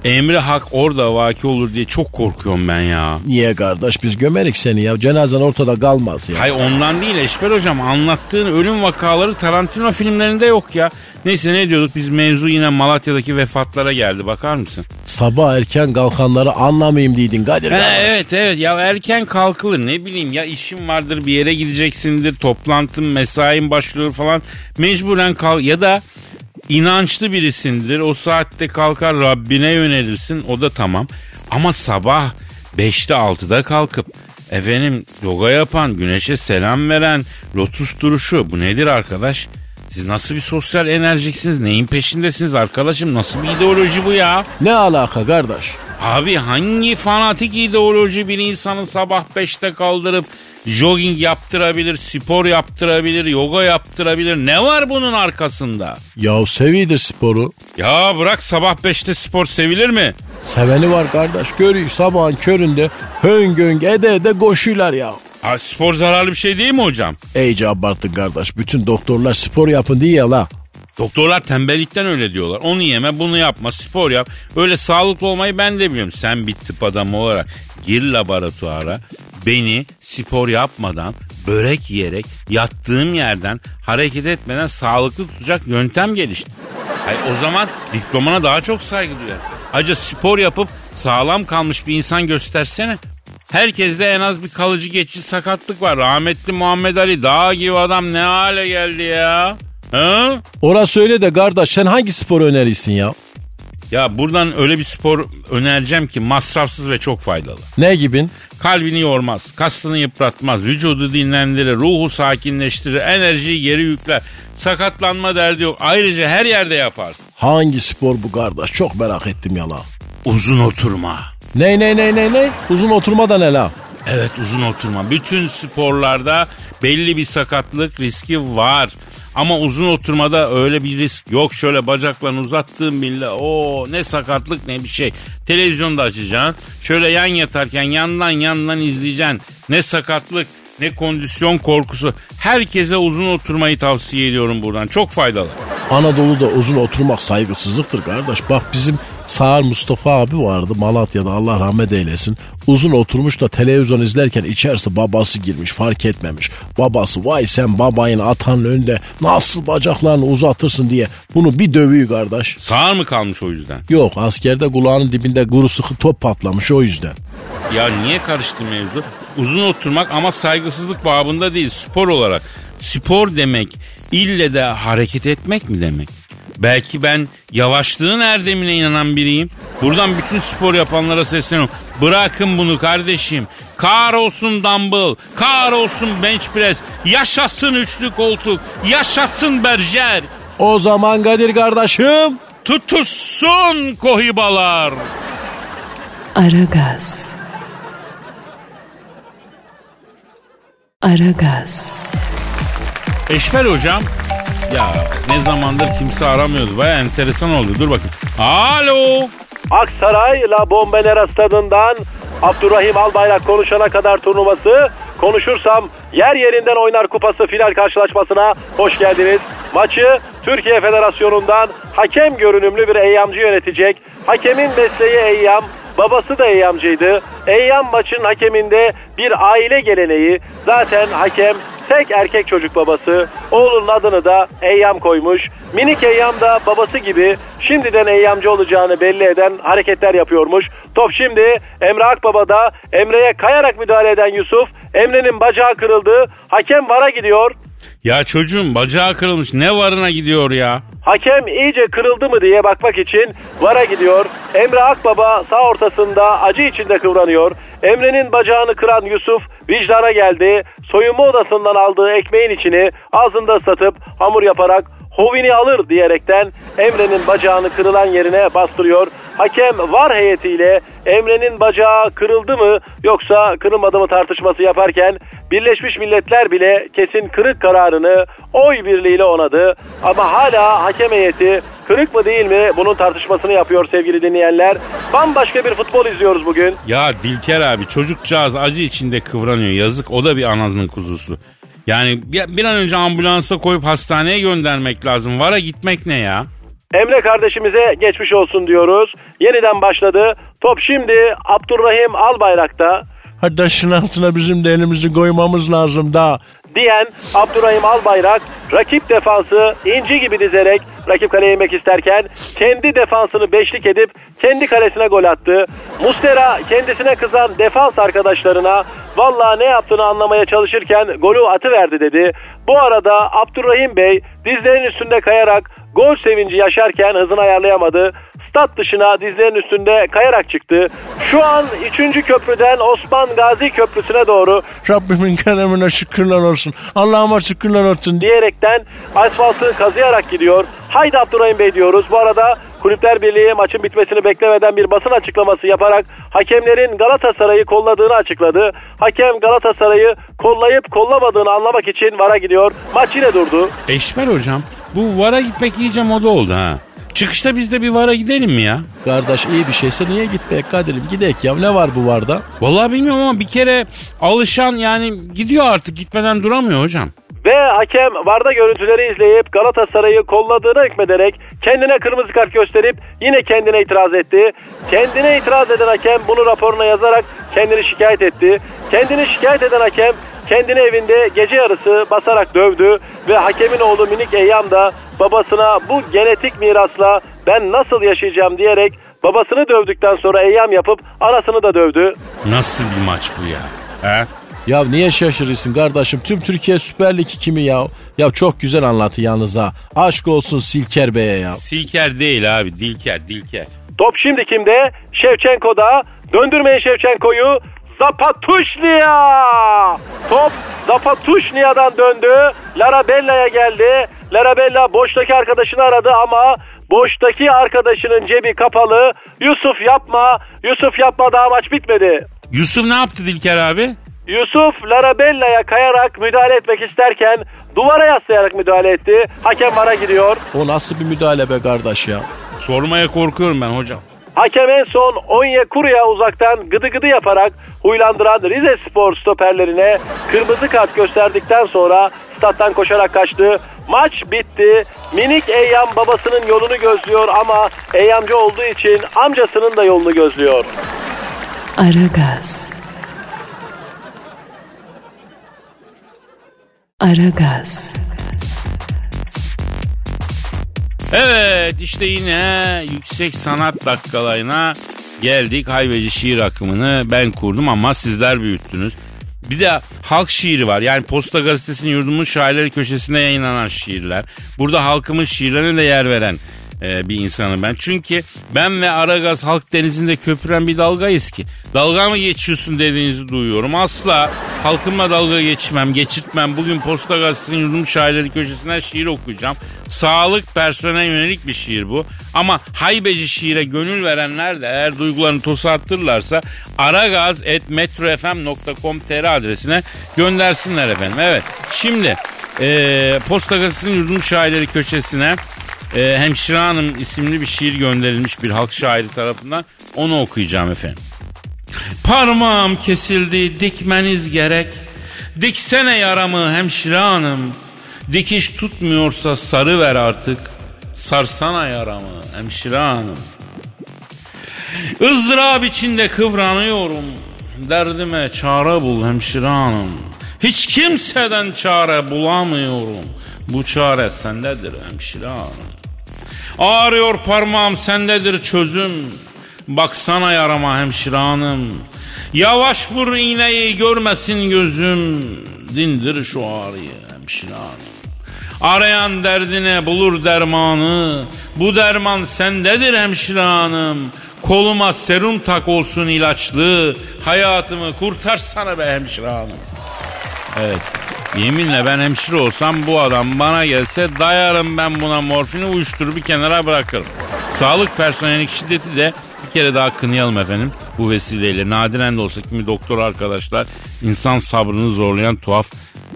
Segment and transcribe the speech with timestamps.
[0.04, 3.18] Emre Hak orada vaki olur diye çok korkuyorum ben ya.
[3.26, 5.00] Niye kardeş biz gömerik seni ya.
[5.00, 6.40] Cenazen ortada kalmaz ya.
[6.40, 10.90] Hay ondan değil Eşber hocam anlattığın ölüm vakaları Tarantino filmlerinde yok ya.
[11.26, 14.86] Neyse ne diyorduk biz mevzu yine Malatya'daki vefatlara geldi bakar mısın?
[15.06, 17.98] Sabah erken kalkanları anlamayayım diydin Kadir Ha, kardeş.
[18.10, 23.70] evet evet ya erken kalkılır ne bileyim ya işin vardır bir yere gideceksindir toplantın mesain
[23.70, 24.42] başlıyor falan
[24.78, 26.02] mecburen kalk ya da
[26.70, 31.08] inançlı birisindir o saatte kalkar Rabbine yönelirsin o da tamam
[31.52, 32.32] ama sabah
[32.78, 34.08] 5'te 6'da kalkıp
[34.52, 39.48] efendim yoga yapan güneşe selam veren lotus duruşu bu nedir arkadaş?
[39.90, 41.60] Siz nasıl bir sosyal enerjiksiniz?
[41.60, 43.14] Neyin peşindesiniz arkadaşım?
[43.14, 44.46] Nasıl bir ideoloji bu ya?
[44.62, 45.72] Ne alaka kardeş?
[46.02, 50.26] Abi hangi fanatik ideoloji bir insanı sabah 5'te kaldırıp
[50.66, 54.36] jogging yaptırabilir, spor yaptırabilir, yoga yaptırabilir?
[54.38, 55.98] Ne var bunun arkasında?
[56.18, 57.52] Ya sevidir sporu.
[57.78, 60.14] Ya bırak sabah 5'te spor sevilir mi?
[60.42, 61.48] Seveni var kardeş.
[61.60, 62.90] Görüyor sabahın köründe
[63.22, 65.14] höngöng ede ede koşuyorlar ya.
[65.42, 67.16] Ha, spor zararlı bir şey değil mi hocam?
[67.36, 68.58] İyice abarttın kardeş.
[68.58, 70.48] Bütün doktorlar spor yapın diye ya la.
[71.00, 72.60] Doktorlar tembellikten öyle diyorlar.
[72.64, 74.30] Onu yeme bunu yapma spor yap.
[74.56, 76.12] Öyle sağlıklı olmayı ben de biliyorum.
[76.12, 77.48] Sen bir tıp adamı olarak
[77.88, 79.00] gir laboratuvara
[79.46, 81.14] beni spor yapmadan
[81.48, 86.52] börek yiyerek yattığım yerden hareket etmeden sağlıklı tutacak yöntem gelişti.
[87.06, 89.38] Hayır, o zaman diplomana daha çok saygı duyar.
[89.74, 92.98] Ayrıca spor yapıp sağlam kalmış bir insan göstersene.
[93.52, 95.98] Herkeste en az bir kalıcı geçici sakatlık var.
[95.98, 99.58] Rahmetli Muhammed Ali dağ gibi adam ne hale geldi ya.
[99.92, 100.38] Ha?
[100.62, 103.14] Orası öyle de kardeş sen hangi spor önerirsin ya?
[103.94, 107.60] Ya buradan öyle bir spor önereceğim ki masrafsız ve çok faydalı.
[107.78, 108.32] Ne gibin?
[108.60, 114.22] Kalbini yormaz, kasını yıpratmaz, vücudu dinlendirir, ruhu sakinleştirir, enerjiyi geri yükler.
[114.56, 115.78] Sakatlanma derdi yok.
[115.80, 117.26] Ayrıca her yerde yaparsın.
[117.36, 118.72] Hangi spor bu kardeş?
[118.74, 119.82] Çok merak ettim ya la.
[120.26, 121.20] Uzun oturma.
[121.56, 122.50] Ne ne ne ne ne?
[122.70, 123.72] Uzun oturma da ne la?
[124.08, 125.12] Evet uzun oturma.
[125.12, 126.48] Bütün sporlarda
[126.84, 128.90] belli bir sakatlık riski var.
[129.36, 131.54] Ama uzun oturmada öyle bir risk yok.
[131.54, 135.12] Şöyle bacaklarını uzattığın bile o ne sakatlık ne bir şey.
[135.48, 136.56] Televizyonda açacaksın.
[136.82, 139.42] Şöyle yan yatarken yandan yandan izleyeceksin.
[139.70, 140.48] Ne sakatlık
[140.80, 142.14] ne kondisyon korkusu.
[142.38, 144.88] Herkese uzun oturmayı tavsiye ediyorum buradan.
[144.88, 145.48] Çok faydalı.
[145.92, 148.50] Anadolu'da uzun oturmak saygısızlıktır kardeş.
[148.50, 152.38] Bak bizim Sağır Mustafa abi vardı Malatya'da Allah rahmet eylesin.
[152.68, 156.52] Uzun oturmuş da televizyon izlerken içerisi babası girmiş fark etmemiş.
[156.78, 162.56] Babası vay sen babayın atanın önünde nasıl bacaklarını uzatırsın diye bunu bir dövüyor kardeş.
[162.60, 163.80] Sağır mı kalmış o yüzden?
[163.90, 167.14] Yok askerde kulağının dibinde kuru sıkı top patlamış o yüzden.
[167.76, 169.04] Ya niye karıştı mevzu?
[169.38, 172.42] Uzun oturmak ama saygısızlık babında değil spor olarak.
[172.80, 173.68] Spor demek
[174.12, 176.10] ille de hareket etmek mi demek?
[176.58, 179.50] Belki ben yavaşlığın erdemine inanan biriyim.
[179.82, 181.76] Buradan bütün spor yapanlara sesleniyorum.
[182.02, 183.48] Bırakın bunu kardeşim.
[183.78, 190.24] Kar olsun dumbbell, kar olsun bench press, yaşasın üçlü koltuk, yaşasın berjer.
[190.60, 194.94] O zaman Kadir kardeşim Tutuşsun kohibalar.
[196.36, 197.33] Aragaz.
[201.04, 202.04] Aragaz.
[203.30, 204.02] Eşber hocam.
[204.76, 204.86] Ya
[205.30, 206.78] ne zamandır kimse aramıyordu.
[206.78, 207.68] Baya enteresan oldu.
[207.80, 208.12] Dur bakayım.
[208.40, 209.28] Alo.
[209.72, 211.96] Aksaray La Bombonera stadından
[212.42, 219.40] Abdurrahim Albayrak konuşana kadar turnuvası konuşursam yer yerinden oynar kupası final karşılaşmasına hoş geldiniz.
[219.74, 223.98] Maçı Türkiye Federasyonu'ndan hakem görünümlü bir eyyamcı yönetecek.
[224.26, 225.64] Hakemin mesleği eyyam,
[225.98, 227.22] babası da eyyamcıydı.
[227.48, 230.40] Eyyam maçın hakeminde bir aile geleneği.
[230.66, 231.56] Zaten hakem
[231.90, 233.28] tek erkek çocuk babası.
[233.52, 235.50] Oğlunun adını da Eyyam koymuş.
[235.74, 240.70] Minik Eyyam da babası gibi şimdiden Eyyamcı olacağını belli eden hareketler yapıyormuş.
[240.96, 244.70] Top şimdi Emre Akbaba'da Emre'ye kayarak müdahale eden Yusuf.
[244.94, 246.26] Emre'nin bacağı kırıldı.
[246.48, 247.52] Hakem vara gidiyor.
[248.04, 250.82] Ya çocuğum bacağı kırılmış ne varına gidiyor ya?
[251.06, 254.26] Hakem iyice kırıldı mı diye bakmak için VAR'a gidiyor.
[254.54, 257.52] Emre Akbaba sağ ortasında acı içinde kıvranıyor.
[257.84, 260.64] Emre'nin bacağını kıran Yusuf vicdana geldi.
[260.86, 268.06] Soyunma odasından aldığı ekmeğin içini ağzında ıslatıp hamur yaparak hovini alır diyerekten Emre'nin bacağını kırılan
[268.06, 269.08] yerine bastırıyor.
[269.38, 275.20] Hakem var heyetiyle Emre'nin bacağı kırıldı mı yoksa kırılmadı mı tartışması yaparken
[275.52, 279.76] Birleşmiş Milletler bile kesin kırık kararını oy birliğiyle onadı.
[280.04, 284.78] Ama hala hakem heyeti kırık mı değil mi bunun tartışmasını yapıyor sevgili dinleyenler.
[285.14, 286.76] Bambaşka bir futbol izliyoruz bugün.
[286.88, 291.38] Ya Dilker abi çocukcağız acı içinde kıvranıyor yazık o da bir anasının kuzusu.
[291.88, 295.40] Yani bir, an önce ambulansa koyup hastaneye göndermek lazım.
[295.40, 296.46] Vara gitmek ne ya?
[296.94, 299.14] Emre kardeşimize geçmiş olsun diyoruz.
[299.40, 300.34] Yeniden başladı.
[300.62, 303.02] Top şimdi Abdurrahim Albayrak'ta.
[303.42, 306.40] Hadi taşın altına bizim de elimizi koymamız lazım da.
[306.76, 308.42] diyen Abdurrahim Albayrak
[308.74, 312.26] rakip defansı inci gibi dizerek rakip kaleye inmek isterken
[312.58, 314.10] kendi defansını beşlik edip
[314.42, 315.66] kendi kalesine gol attı.
[316.04, 318.84] Mustera kendisine kızan defans arkadaşlarına
[319.18, 322.32] valla ne yaptığını anlamaya çalışırken golü atıverdi dedi.
[322.68, 328.12] Bu arada Abdurrahim Bey dizlerin üstünde kayarak gol sevinci yaşarken hızını ayarlayamadı.
[328.50, 330.88] Stat dışına dizlerin üstünde kayarak çıktı.
[331.32, 331.66] Şu an
[332.00, 332.26] 3.
[332.26, 336.74] köprüden Osman Gazi Köprüsü'ne doğru Rabbimin keremine şükürler olsun.
[336.96, 338.22] Allah'ıma şükürler olsun.
[338.22, 340.66] diyerekten asfaltı kazıyarak gidiyor.
[340.90, 342.06] Haydi Abdurrahim Bey diyoruz.
[342.12, 348.72] Bu arada Kulüpler Birliği maçın bitmesini beklemeden bir basın açıklaması yaparak hakemlerin Galatasaray'ı kolladığını açıkladı.
[349.00, 352.72] Hakem Galatasaray'ı kollayıp kollamadığını anlamak için VAR'a gidiyor.
[352.96, 353.70] Maç yine durdu.
[353.88, 354.62] Eşber hocam
[354.96, 356.80] bu vara gitmek iyice moda oldu ha.
[357.14, 358.82] Çıkışta biz de bir vara gidelim mi ya?
[359.06, 362.42] Kardeş iyi bir şeyse niye gitmeyek Kadir'im gidek ya ne var bu varda?
[362.62, 363.86] Vallahi bilmiyorum ama bir kere
[364.22, 367.10] alışan yani gidiyor artık gitmeden duramıyor hocam.
[367.46, 374.14] Ve hakem VAR'da görüntüleri izleyip Galatasaray'ı kolladığına hükmederek kendine kırmızı kart gösterip yine kendine itiraz
[374.14, 374.52] etti.
[374.92, 377.26] Kendine itiraz eden hakem bunu raporuna yazarak
[377.56, 378.60] kendini şikayet etti.
[378.94, 380.14] Kendini şikayet eden hakem
[380.50, 382.98] kendini evinde gece yarısı basarak dövdü
[383.30, 389.68] ve hakemin oğlu minik Eyyam da babasına bu genetik mirasla ben nasıl yaşayacağım diyerek babasını
[389.68, 392.14] dövdükten sonra Eyyam yapıp anasını da dövdü.
[392.46, 393.60] Nasıl bir maç bu ya?
[394.02, 394.26] He?
[394.68, 396.22] Ya niye şaşırırsın kardeşim?
[396.24, 397.84] Tüm Türkiye Süper Lig kimi ya?
[398.18, 399.72] Ya çok güzel anlattı yalnız ha.
[399.96, 401.50] Aşk olsun Silker Bey'e ya.
[401.50, 403.66] Silker değil abi dilker dilker.
[403.98, 404.92] Top şimdi kimde?
[405.12, 406.04] Şevçenko'da.
[406.34, 407.60] Döndürmeyin Şevçenko'yu.
[408.00, 409.98] Zapatuşnia!
[410.30, 410.52] Top
[410.88, 412.52] Zapatuşnia'dan döndü.
[412.78, 414.08] Larabella'ya geldi.
[414.34, 416.56] Larabella boştaki arkadaşını aradı ama
[416.92, 419.14] boştaki arkadaşının cebi kapalı.
[419.40, 420.40] Yusuf yapma.
[420.64, 422.28] Yusuf yapma daha maç bitmedi.
[422.52, 423.90] Yusuf ne yaptı Dilker abi?
[424.28, 427.38] Yusuf Larabella'ya kayarak müdahale etmek isterken
[427.76, 429.26] duvara yaslayarak müdahale etti.
[429.44, 430.38] Hakem vara gidiyor.
[430.56, 432.20] O nasıl bir müdahale be kardeş ya?
[432.60, 434.00] Sormaya korkuyorum ben hocam.
[434.36, 439.98] Hakem en son Onyekuru'ya uzaktan gıdı gıdı yaparak huylandıran Rize Spor stoperlerine
[440.32, 443.60] kırmızı kart gösterdikten sonra stat'tan koşarak kaçtı.
[443.88, 444.84] Maç bitti.
[445.14, 450.66] Minik Eyyam babasının yolunu gözlüyor ama Eyyamcı olduğu için amcasının da yolunu gözlüyor.
[451.78, 452.78] Aragaz.
[457.00, 457.96] Aragaz.
[461.14, 464.74] Evet işte yine yüksek sanat dakikalarına
[465.22, 465.68] geldik.
[465.68, 468.94] Hayveci şiir akımını ben kurdum ama sizler büyüttünüz.
[469.50, 470.82] Bir de halk şiiri var.
[470.82, 474.26] Yani Posta Gazetesi'nin yurdumun şairleri köşesinde yayınlanan şiirler.
[474.58, 476.38] Burada halkımın şiirlerine de yer veren
[476.84, 477.76] e, bir insanım ben.
[477.80, 478.22] Çünkü
[478.56, 481.44] ben ve Aragaz halk denizinde köpüren bir dalgayız ki.
[481.74, 483.76] Dalga mı geçiyorsun dediğinizi duyuyorum.
[483.76, 484.32] Asla
[484.64, 486.58] halkımla dalga geçmem, geçirtmem.
[486.58, 489.58] Bugün Posta Gazetesi'nin yurdumun şairleri köşesinden şiir okuyacağım.
[489.88, 492.06] Sağlık personeline yönelik bir şiir bu.
[492.34, 496.42] Ama haybeci şiire gönül verenler de eğer duygularını tosartırlarsa
[496.78, 499.82] aragaz.metrofm.com.tr adresine
[500.18, 501.18] göndersinler efendim.
[501.20, 502.16] Evet şimdi
[502.62, 505.36] e, Posta Gazetesi'nin yurdum şairleri köşesine
[505.96, 511.04] e, Hemşire Hanım isimli bir şiir gönderilmiş bir halk şairi tarafından onu okuyacağım efendim.
[512.04, 514.74] Parmağım kesildi dikmeniz gerek.
[515.42, 517.54] Diksene yaramı hemşire hanım.
[518.12, 520.38] Dikiş tutmuyorsa sarı ver artık.
[520.96, 523.18] Sarsana yaramı hemşire hanım.
[525.02, 527.06] ızdırap içinde kıvranıyorum.
[527.58, 529.92] Derdime çare bul hemşire hanım.
[530.44, 533.06] Hiç kimseden çare bulamıyorum.
[533.48, 535.74] Bu çare sendedir hemşire hanım.
[536.60, 538.92] Ağrıyor parmağım sendedir çözüm.
[539.68, 541.82] Baksana yarama hemşire hanım.
[542.34, 545.22] Yavaş vur iğneyi görmesin gözüm.
[545.76, 547.94] Dindir şu ağrıyı hemşire hanım.
[548.62, 551.24] Arayan derdine bulur dermanı.
[551.56, 554.12] Bu derman sendedir hemşire hanım.
[554.42, 556.96] Koluma serum tak olsun ilaçlı.
[557.26, 559.58] Hayatımı kurtarsana be hemşire hanım.
[560.62, 560.82] Evet.
[561.38, 566.66] Yeminle ben hemşire olsam bu adam bana gelse dayarım ben buna morfini uyuşturup bir kenara
[566.66, 567.06] bırakırım.
[567.52, 569.14] Sağlık personeli şiddeti de
[569.46, 570.72] bir kere daha kınayalım efendim.
[570.98, 573.66] Bu vesileyle nadiren de olsa kimi doktor arkadaşlar
[574.02, 575.68] insan sabrını zorlayan tuhaf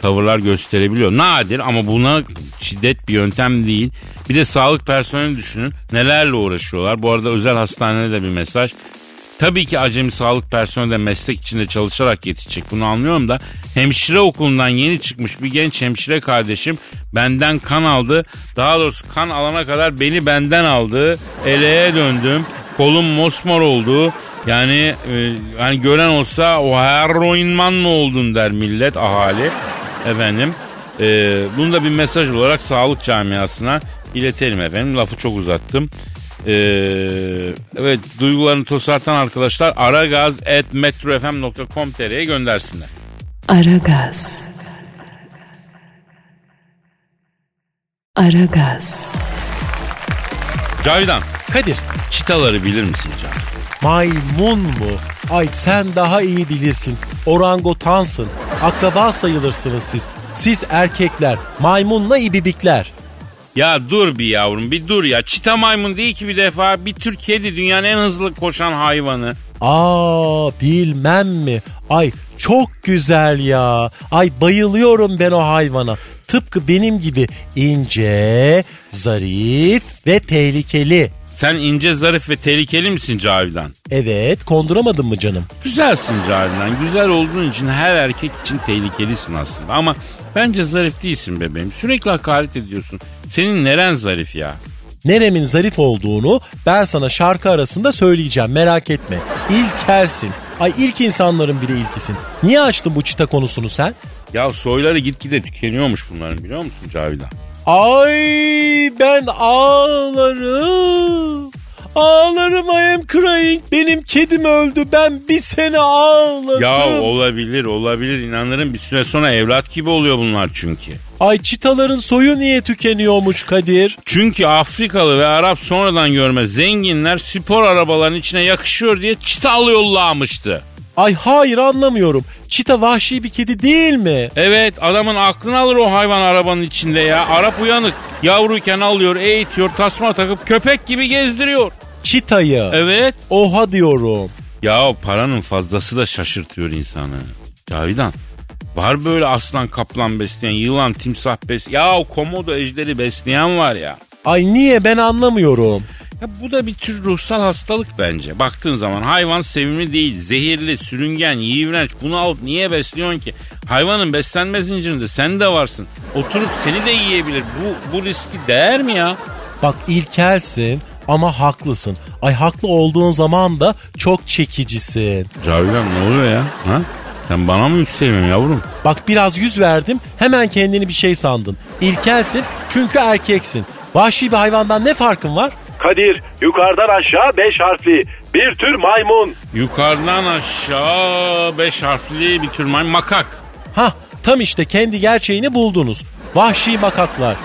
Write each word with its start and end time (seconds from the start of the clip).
tavırlar 0.02 0.40
gösterebiliyor. 0.40 1.12
Nadir 1.12 1.60
ama 1.60 1.88
buna 1.88 2.22
şiddet 2.60 3.08
bir 3.08 3.14
yöntem 3.14 3.68
değil. 3.68 3.92
Bir 4.30 4.36
de 4.36 4.46
sağlık 4.46 4.88
personeli 4.88 5.38
düşünün 5.38 5.74
nelerle 5.92 6.34
uğraşıyorlar. 6.34 7.02
Bu 7.02 7.12
arada 7.12 7.30
özel 7.30 7.54
hastanede 7.54 8.12
de 8.12 8.24
bir 8.24 8.30
mesaj. 8.30 8.72
Tabii 9.40 9.66
ki 9.66 9.80
acemi 9.80 10.12
sağlık 10.12 10.52
personeli 10.52 10.92
de 10.92 10.98
meslek 10.98 11.42
içinde 11.42 11.66
çalışarak 11.66 12.26
yetişecek 12.26 12.64
bunu 12.72 12.86
anlıyorum 12.86 13.28
da 13.28 13.38
hemşire 13.74 14.20
okulundan 14.20 14.68
yeni 14.68 15.02
çıkmış 15.02 15.42
bir 15.42 15.52
genç 15.52 15.82
hemşire 15.82 16.20
kardeşim 16.20 16.78
benden 17.16 17.60
kan 17.60 17.84
aldı. 17.84 18.24
Daha 18.56 18.80
doğrusu 18.80 19.10
kan 19.14 19.30
alana 19.30 19.66
kadar 19.66 20.00
beni 20.00 20.26
benden 20.26 20.66
aldı. 20.66 21.20
Eleğe 21.46 21.96
döndüm. 21.96 22.46
Kolum 22.78 23.06
mosmor 23.06 23.62
oldu. 23.62 24.14
Yani 24.48 24.96
e, 25.14 25.32
hani 25.60 25.82
gören 25.82 26.10
olsa 26.10 26.60
o 26.60 26.78
heroinman 26.78 27.74
mı 27.74 27.88
oldun 27.90 28.36
der 28.36 28.52
millet 28.52 28.98
ahali. 28.98 29.50
Efendim 30.08 30.54
e, 31.00 31.06
bunu 31.58 31.74
da 31.74 31.84
bir 31.84 31.90
mesaj 31.90 32.32
olarak 32.32 32.62
sağlık 32.62 33.04
camiasına 33.04 33.80
iletelim 34.16 34.62
efendim. 34.62 34.98
Lafı 34.98 35.16
çok 35.16 35.38
uzattım. 35.38 35.90
Ee, 36.48 37.54
evet 37.78 38.00
duygularını 38.20 38.66
tosartan 38.66 39.16
arkadaşlar 39.16 39.74
aragaz.metrofm.com.tr'ye 39.76 42.26
göndersinler. 42.26 42.88
Aragaz. 43.48 44.48
Aragaz. 48.16 49.12
Cavidan 50.86 51.22
Kadir 51.54 51.76
çitaları 52.12 52.64
bilir 52.64 52.84
misin 52.84 53.12
Can? 53.22 53.32
maymun 53.90 54.60
mu? 54.60 54.92
Ay 55.32 55.48
sen 55.48 55.96
daha 55.96 56.22
iyi 56.22 56.50
bilirsin. 56.50 56.98
Orangotansın. 57.26 58.28
Akraba 58.64 59.12
sayılırsınız 59.12 59.84
siz. 59.84 60.08
Siz 60.32 60.64
erkekler. 60.70 61.38
Maymunla 61.60 62.18
ibibikler. 62.18 62.92
Ya 63.58 63.90
dur 63.90 64.18
bir 64.18 64.26
yavrum 64.26 64.72
bir 64.72 64.88
dur 64.88 65.04
ya. 65.04 65.22
Çita 65.22 65.58
maymun 65.58 65.98
değil 65.98 66.16
ki 66.16 66.28
bir 66.28 66.38
defa 66.38 66.86
bir 66.86 66.94
tür 66.94 67.16
kedi 67.16 67.56
dünyanın 67.56 67.84
en 67.84 67.98
hızlı 67.98 68.34
koşan 68.36 68.74
hayvanı. 68.74 69.34
Aa 69.62 70.50
bilmem 70.62 71.28
mi? 71.28 71.62
Ay 71.90 72.12
çok 72.38 72.70
güzel 72.84 73.40
ya. 73.40 73.90
Ay 74.12 74.32
bayılıyorum 74.42 75.20
ben 75.20 75.32
o 75.32 75.40
hayvana. 75.40 75.96
Tıpkı 76.28 76.68
benim 76.68 77.02
gibi 77.02 77.28
ince, 77.56 78.64
zarif 78.90 79.84
ve 80.08 80.20
tehlikeli. 80.20 81.12
Sen 81.34 81.56
ince 81.56 81.94
zarif 81.94 82.30
ve 82.30 82.36
tehlikeli 82.36 82.92
misin 82.92 83.18
Cavidan? 83.18 83.72
Evet 83.92 84.44
konduramadın 84.46 85.06
mı 85.06 85.20
canım? 85.20 85.46
Güzelsin 85.64 86.16
Cavidan. 86.30 86.80
Güzel 86.82 87.10
olduğun 87.10 87.50
için 87.50 87.68
her 87.68 87.96
erkek 87.96 88.32
için 88.46 88.58
tehlikelisin 88.66 89.34
aslında. 89.34 89.74
Ama 89.74 89.96
bence 90.38 90.64
zarif 90.64 91.04
değilsin 91.04 91.40
bebeğim. 91.40 91.72
Sürekli 91.72 92.12
hakaret 92.12 92.56
ediyorsun. 92.56 93.00
Senin 93.30 93.66
neren 93.66 93.96
zarif 93.96 94.36
ya? 94.36 94.56
Neremin 95.06 95.46
zarif 95.46 95.80
olduğunu 95.80 96.42
ben 96.66 96.84
sana 96.84 97.10
şarkı 97.10 97.50
arasında 97.50 97.92
söyleyeceğim 97.92 98.52
merak 98.52 98.90
etme. 98.90 99.18
İlkelsin. 99.50 100.30
Ay 100.60 100.74
ilk 100.78 101.02
insanların 101.02 101.62
bile 101.62 101.80
ilkisin. 101.80 102.16
Niye 102.44 102.62
açtın 102.62 102.96
bu 102.96 103.02
çita 103.02 103.26
konusunu 103.26 103.70
sen? 103.70 103.96
Ya 104.34 104.54
soyları 104.54 105.00
gitgide 105.00 105.42
tükeniyormuş 105.42 106.06
bunların 106.12 106.38
biliyor 106.38 106.64
musun 106.64 106.90
Cavidan? 106.94 107.30
Ay 107.66 108.12
ben 109.00 109.26
ağlarım. 109.40 110.68
Ağlarım 111.98 112.68
I 112.68 112.94
am 112.96 113.02
crying. 113.08 113.62
Benim 113.72 114.02
kedim 114.02 114.46
öldü. 114.46 114.86
Ben 114.92 115.22
bir 115.30 115.40
sene 115.40 115.80
ağladım. 115.80 116.62
Ya 116.62 117.02
olabilir 117.02 117.66
olabilir 117.66 118.20
inanırım 118.28 118.74
bir 118.74 118.78
süre 118.78 119.04
sonra 119.04 119.34
evlat 119.34 119.74
gibi 119.74 119.90
oluyor 119.90 120.18
bunlar 120.18 120.50
çünkü. 120.54 120.92
Ay 121.20 121.38
çitaların 121.42 122.00
soyu 122.00 122.40
niye 122.40 122.62
tükeniyormuş 122.62 123.44
Kadir? 123.44 123.98
Çünkü 124.06 124.46
Afrikalı 124.46 125.20
ve 125.20 125.26
Arap 125.26 125.60
sonradan 125.60 126.14
görme 126.14 126.46
zenginler 126.46 127.18
spor 127.18 127.64
arabaların 127.64 128.18
içine 128.18 128.44
yakışıyor 128.44 129.02
diye 129.02 129.16
çita 129.16 129.52
alıyorlarmıştı. 129.52 130.62
Ay 130.98 131.14
hayır 131.14 131.58
anlamıyorum. 131.58 132.24
Çita 132.50 132.82
vahşi 132.82 133.24
bir 133.24 133.30
kedi 133.30 133.62
değil 133.62 133.94
mi? 133.94 134.30
Evet 134.36 134.74
adamın 134.82 135.16
aklını 135.16 135.58
alır 135.58 135.76
o 135.76 135.92
hayvan 135.92 136.22
arabanın 136.22 136.62
içinde 136.62 137.00
ya. 137.00 137.28
Arap 137.28 137.62
uyanık 137.62 137.94
yavruyken 138.24 138.80
alıyor 138.80 139.16
eğitiyor 139.16 139.70
tasma 139.78 140.14
takıp 140.14 140.48
köpek 140.48 140.86
gibi 140.86 141.08
gezdiriyor. 141.08 141.72
Çitayı. 142.04 142.70
Evet. 142.74 143.16
Oha 143.30 143.72
diyorum. 143.72 144.32
Ya 144.64 144.94
paranın 145.02 145.42
fazlası 145.42 145.98
da 145.98 146.06
şaşırtıyor 146.06 146.70
insanı. 146.70 147.18
Cavidan 147.70 148.14
var 148.76 149.06
böyle 149.06 149.26
aslan 149.26 149.68
kaplan 149.68 150.20
besleyen 150.20 150.54
yılan 150.54 150.94
timsah 150.94 151.38
besleyen 151.50 151.84
ya 151.84 152.04
komodo 152.04 152.56
ejderi 152.56 152.98
besleyen 152.98 153.58
var 153.58 153.76
ya. 153.76 153.98
Ay 154.26 154.54
niye 154.54 154.84
ben 154.84 154.98
anlamıyorum. 154.98 155.84
Ya 156.22 156.30
bu 156.42 156.52
da 156.52 156.68
bir 156.68 156.74
tür 156.74 157.04
ruhsal 157.04 157.42
hastalık 157.42 157.88
bence. 158.00 158.40
Baktığın 158.40 158.78
zaman 158.78 159.02
hayvan 159.02 159.42
sevimli 159.42 159.94
değil, 159.94 160.22
zehirli, 160.22 160.78
sürüngen, 160.78 161.38
iğrenç. 161.38 161.92
Bunu 162.02 162.18
alıp 162.18 162.44
niye 162.44 162.72
besliyorsun 162.72 163.20
ki? 163.20 163.34
Hayvanın 163.66 164.14
beslenme 164.14 164.62
zincirinde 164.62 165.08
sen 165.08 165.40
de 165.40 165.48
varsın. 165.48 165.88
Oturup 166.16 166.50
seni 166.64 166.86
de 166.86 166.92
yiyebilir. 166.92 167.44
Bu, 167.44 167.98
bu 167.98 168.06
riski 168.06 168.38
değer 168.48 168.82
mi 168.82 168.94
ya? 168.94 169.18
Bak 169.64 169.76
ilkelsin 169.88 170.82
ama 171.08 171.40
haklısın. 171.40 171.98
Ay 172.22 172.34
haklı 172.34 172.68
olduğun 172.68 173.12
zaman 173.12 173.60
da 173.60 173.76
çok 173.98 174.28
çekicisin. 174.28 175.28
Cavidan 175.46 175.86
ne 175.96 176.08
oluyor 176.08 176.32
ya? 176.32 176.42
Ha? 176.66 176.82
Sen 177.28 177.48
bana 177.48 177.68
mı 177.70 177.78
yükseliyorsun 177.78 178.28
yavrum? 178.28 178.62
Bak 178.86 178.98
biraz 179.08 179.38
yüz 179.38 179.60
verdim 179.60 180.00
hemen 180.20 180.48
kendini 180.48 180.88
bir 180.88 180.94
şey 180.94 181.16
sandın. 181.16 181.58
İlkelsin 181.82 182.44
çünkü 182.70 183.00
erkeksin. 183.00 183.66
Vahşi 183.96 184.32
bir 184.32 184.38
hayvandan 184.38 184.86
ne 184.86 184.94
farkın 184.94 185.36
var? 185.36 185.52
Kadir 185.80 186.24
yukarıdan 186.42 186.88
aşağı 186.90 187.38
5 187.38 187.60
harfli 187.60 188.04
bir 188.34 188.56
tür 188.56 188.76
maymun. 188.76 189.34
Yukarıdan 189.54 190.26
aşağı 190.26 191.58
beş 191.58 191.84
harfli 191.84 192.42
bir 192.42 192.50
tür 192.50 192.66
maymun 192.66 192.92
makak. 192.92 193.26
Hah 193.76 193.92
tam 194.24 194.42
işte 194.42 194.66
kendi 194.66 195.00
gerçeğini 195.00 195.54
buldunuz. 195.54 196.04
Vahşi 196.36 196.78
makaklar. 196.78 197.36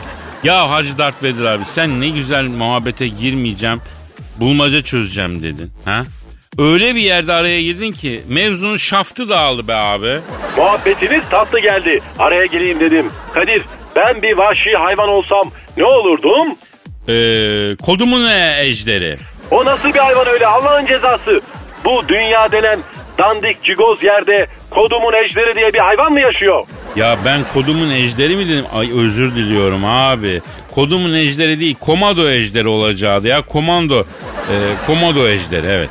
Ya 0.45 0.70
Hacı 0.70 0.99
Dert 0.99 1.22
Vedir 1.22 1.45
abi 1.45 1.64
sen 1.64 2.01
ne 2.01 2.09
güzel 2.09 2.45
muhabbete 2.45 3.09
girmeyeceğim, 3.09 3.80
bulmaca 4.40 4.82
çözeceğim 4.82 5.43
dedin. 5.43 5.70
Ha? 5.84 6.03
Öyle 6.59 6.95
bir 6.95 7.01
yerde 7.01 7.32
araya 7.32 7.62
girdin 7.62 7.93
ki 7.93 8.22
mevzunun 8.28 8.76
şaftı 8.76 9.28
dağıldı 9.28 9.68
be 9.68 9.74
abi. 9.74 10.20
Muhabbetiniz 10.57 11.22
tatlı 11.30 11.61
geldi. 11.61 12.01
Araya 12.18 12.47
gireyim 12.47 12.80
dedim. 12.80 13.11
Kadir 13.34 13.62
ben 13.97 14.22
bir 14.22 14.32
vahşi 14.36 14.70
hayvan 14.78 15.09
olsam 15.09 15.51
ne 15.76 15.84
olurdum? 15.84 16.49
Ee, 17.09 17.76
kodumun 17.76 18.24
ne 18.26 18.61
ejderi? 18.61 19.16
O 19.51 19.64
nasıl 19.64 19.95
bir 19.95 19.99
hayvan 19.99 20.28
öyle 20.28 20.47
Allah'ın 20.47 20.86
cezası? 20.86 21.40
Bu 21.84 22.09
dünya 22.09 22.53
denen 22.53 22.78
dandik 23.19 23.63
cigoz 23.63 24.03
yerde 24.03 24.47
kodumun 24.71 25.13
ejderi 25.25 25.55
diye 25.55 25.73
bir 25.73 25.79
hayvan 25.79 26.13
mı 26.13 26.21
yaşıyor? 26.21 26.65
Ya 26.97 27.19
ben 27.25 27.41
kodumun 27.55 27.91
ejderi 27.91 28.37
mi 28.37 28.49
dedim? 28.49 28.65
Ay 28.73 28.93
özür 28.93 29.37
diliyorum 29.37 29.85
abi. 29.85 30.41
Kodumun 30.75 31.15
ejderi 31.15 31.61
değil 31.61 31.77
komando 31.81 32.29
ejderi 32.31 32.69
olacaktı 32.69 33.29
ya. 33.29 33.43
Komando. 33.43 34.01
E, 34.01 34.55
komodo 34.87 35.29
ejderi 35.29 35.67
evet. 35.67 35.91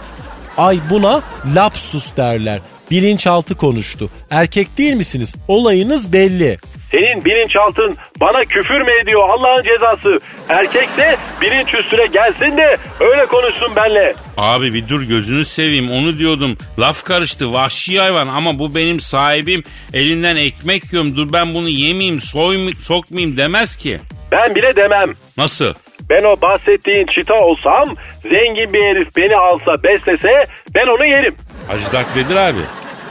Ay 0.57 0.79
buna 0.89 1.21
lapsus 1.55 2.17
derler. 2.17 2.59
Bilinçaltı 2.91 3.55
konuştu. 3.55 4.09
Erkek 4.31 4.77
değil 4.77 4.93
misiniz? 4.93 5.35
Olayınız 5.47 6.13
belli. 6.13 6.57
Senin 6.91 7.25
bilinçaltın 7.25 7.97
bana 8.21 8.45
küfür 8.45 8.81
mü 8.81 8.91
ediyor 9.01 9.29
Allah'ın 9.29 9.63
cezası? 9.63 10.19
Erkekse 10.49 11.17
bilinç 11.41 11.75
üstüne 11.75 12.05
gelsin 12.05 12.57
de 12.57 12.77
öyle 12.99 13.25
konuşsun 13.25 13.75
benle. 13.75 14.13
Abi 14.37 14.73
bir 14.73 14.87
dur 14.87 15.01
gözünü 15.03 15.45
seveyim 15.45 15.91
onu 15.91 16.17
diyordum. 16.17 16.57
Laf 16.79 17.03
karıştı 17.03 17.53
vahşi 17.53 17.99
hayvan 17.99 18.27
ama 18.27 18.59
bu 18.59 18.75
benim 18.75 18.99
sahibim. 18.99 19.63
Elinden 19.93 20.35
ekmek 20.35 20.93
yiyorum 20.93 21.15
dur 21.17 21.33
ben 21.33 21.53
bunu 21.53 21.69
yemeyeyim 21.69 22.21
soymayayım 22.21 22.75
sokmayayım 22.83 23.37
demez 23.37 23.75
ki. 23.75 23.99
Ben 24.31 24.55
bile 24.55 24.75
demem. 24.75 25.13
Nasıl? 25.37 25.73
Ben 26.09 26.23
o 26.23 26.41
bahsettiğin 26.41 27.05
çita 27.05 27.33
olsam 27.41 27.95
zengin 28.21 28.73
bir 28.73 28.83
herif 28.83 29.15
beni 29.17 29.35
alsa 29.35 29.83
beslese 29.83 30.45
ben 30.75 30.87
onu 30.87 31.05
yerim. 31.05 31.35
Hacı 31.67 31.91
Dert 31.91 32.15
Vedir 32.15 32.35
abi 32.35 32.59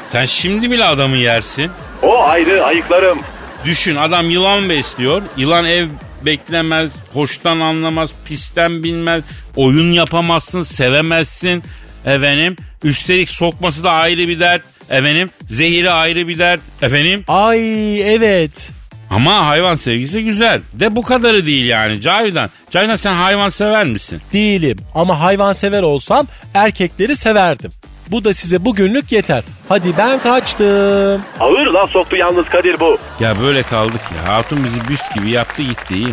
sen 0.09 0.25
şimdi 0.25 0.71
bile 0.71 0.85
adamı 0.85 1.17
yersin. 1.17 1.71
O 2.03 2.23
ayrı 2.23 2.65
ayıklarım. 2.65 3.19
Düşün 3.65 3.97
adam 3.97 4.31
yılan 4.31 4.69
besliyor. 4.69 5.23
Yılan 5.37 5.65
ev 5.65 5.89
beklemez, 6.27 6.91
hoştan 7.13 7.61
anlamaz, 7.61 8.11
pisten 8.25 8.85
bilmez, 8.85 9.25
oyun 9.57 9.93
yapamazsın, 9.93 10.63
sevemezsin. 10.63 11.63
Efendim 12.07 12.57
üstelik 12.85 13.31
sokması 13.31 13.85
da 13.85 13.91
ayrı 13.91 14.29
bir 14.29 14.41
dert. 14.41 14.63
Efendim 14.91 15.31
zehiri 15.51 15.91
ayrı 15.91 16.29
bir 16.29 16.39
dert. 16.39 16.61
Efendim 16.83 17.25
Ay 17.29 18.15
evet. 18.15 18.71
ama 19.11 19.47
hayvan 19.47 19.77
sevgisi 19.77 20.25
güzel. 20.25 20.61
De 20.73 20.97
bu 20.97 21.03
kadarı 21.03 21.47
değil 21.47 21.65
yani 21.65 22.01
Cavidan. 22.01 22.51
Cavidan 22.71 22.97
sen 22.97 23.15
hayvan 23.15 23.49
sever 23.49 23.85
misin? 23.87 24.21
Değilim 24.33 24.79
ama 24.95 25.21
hayvan 25.21 25.53
sever 25.53 25.83
olsam 25.83 26.27
erkekleri 26.55 27.17
severdim. 27.17 27.73
Bu 28.11 28.25
da 28.25 28.35
size 28.35 28.65
bugünlük 28.65 29.13
yeter. 29.13 29.45
Hadi 29.69 29.97
ben 29.99 30.19
kaçtım. 30.19 31.23
Ağır 31.41 31.67
laf 31.67 31.91
soktu 31.91 32.17
yalnız 32.17 32.49
Kadir 32.49 32.81
bu. 32.81 32.99
Ya 33.21 33.43
böyle 33.43 33.63
kaldık 33.63 34.01
ya. 34.17 34.35
Hatun 34.35 34.65
bizi 34.65 34.89
büst 34.89 35.15
gibi 35.15 35.31
yaptı 35.31 35.63
gitti 35.63 35.95
iyi 35.95 36.07
mi? 36.07 36.13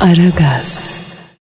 Aragaz. 0.00 0.93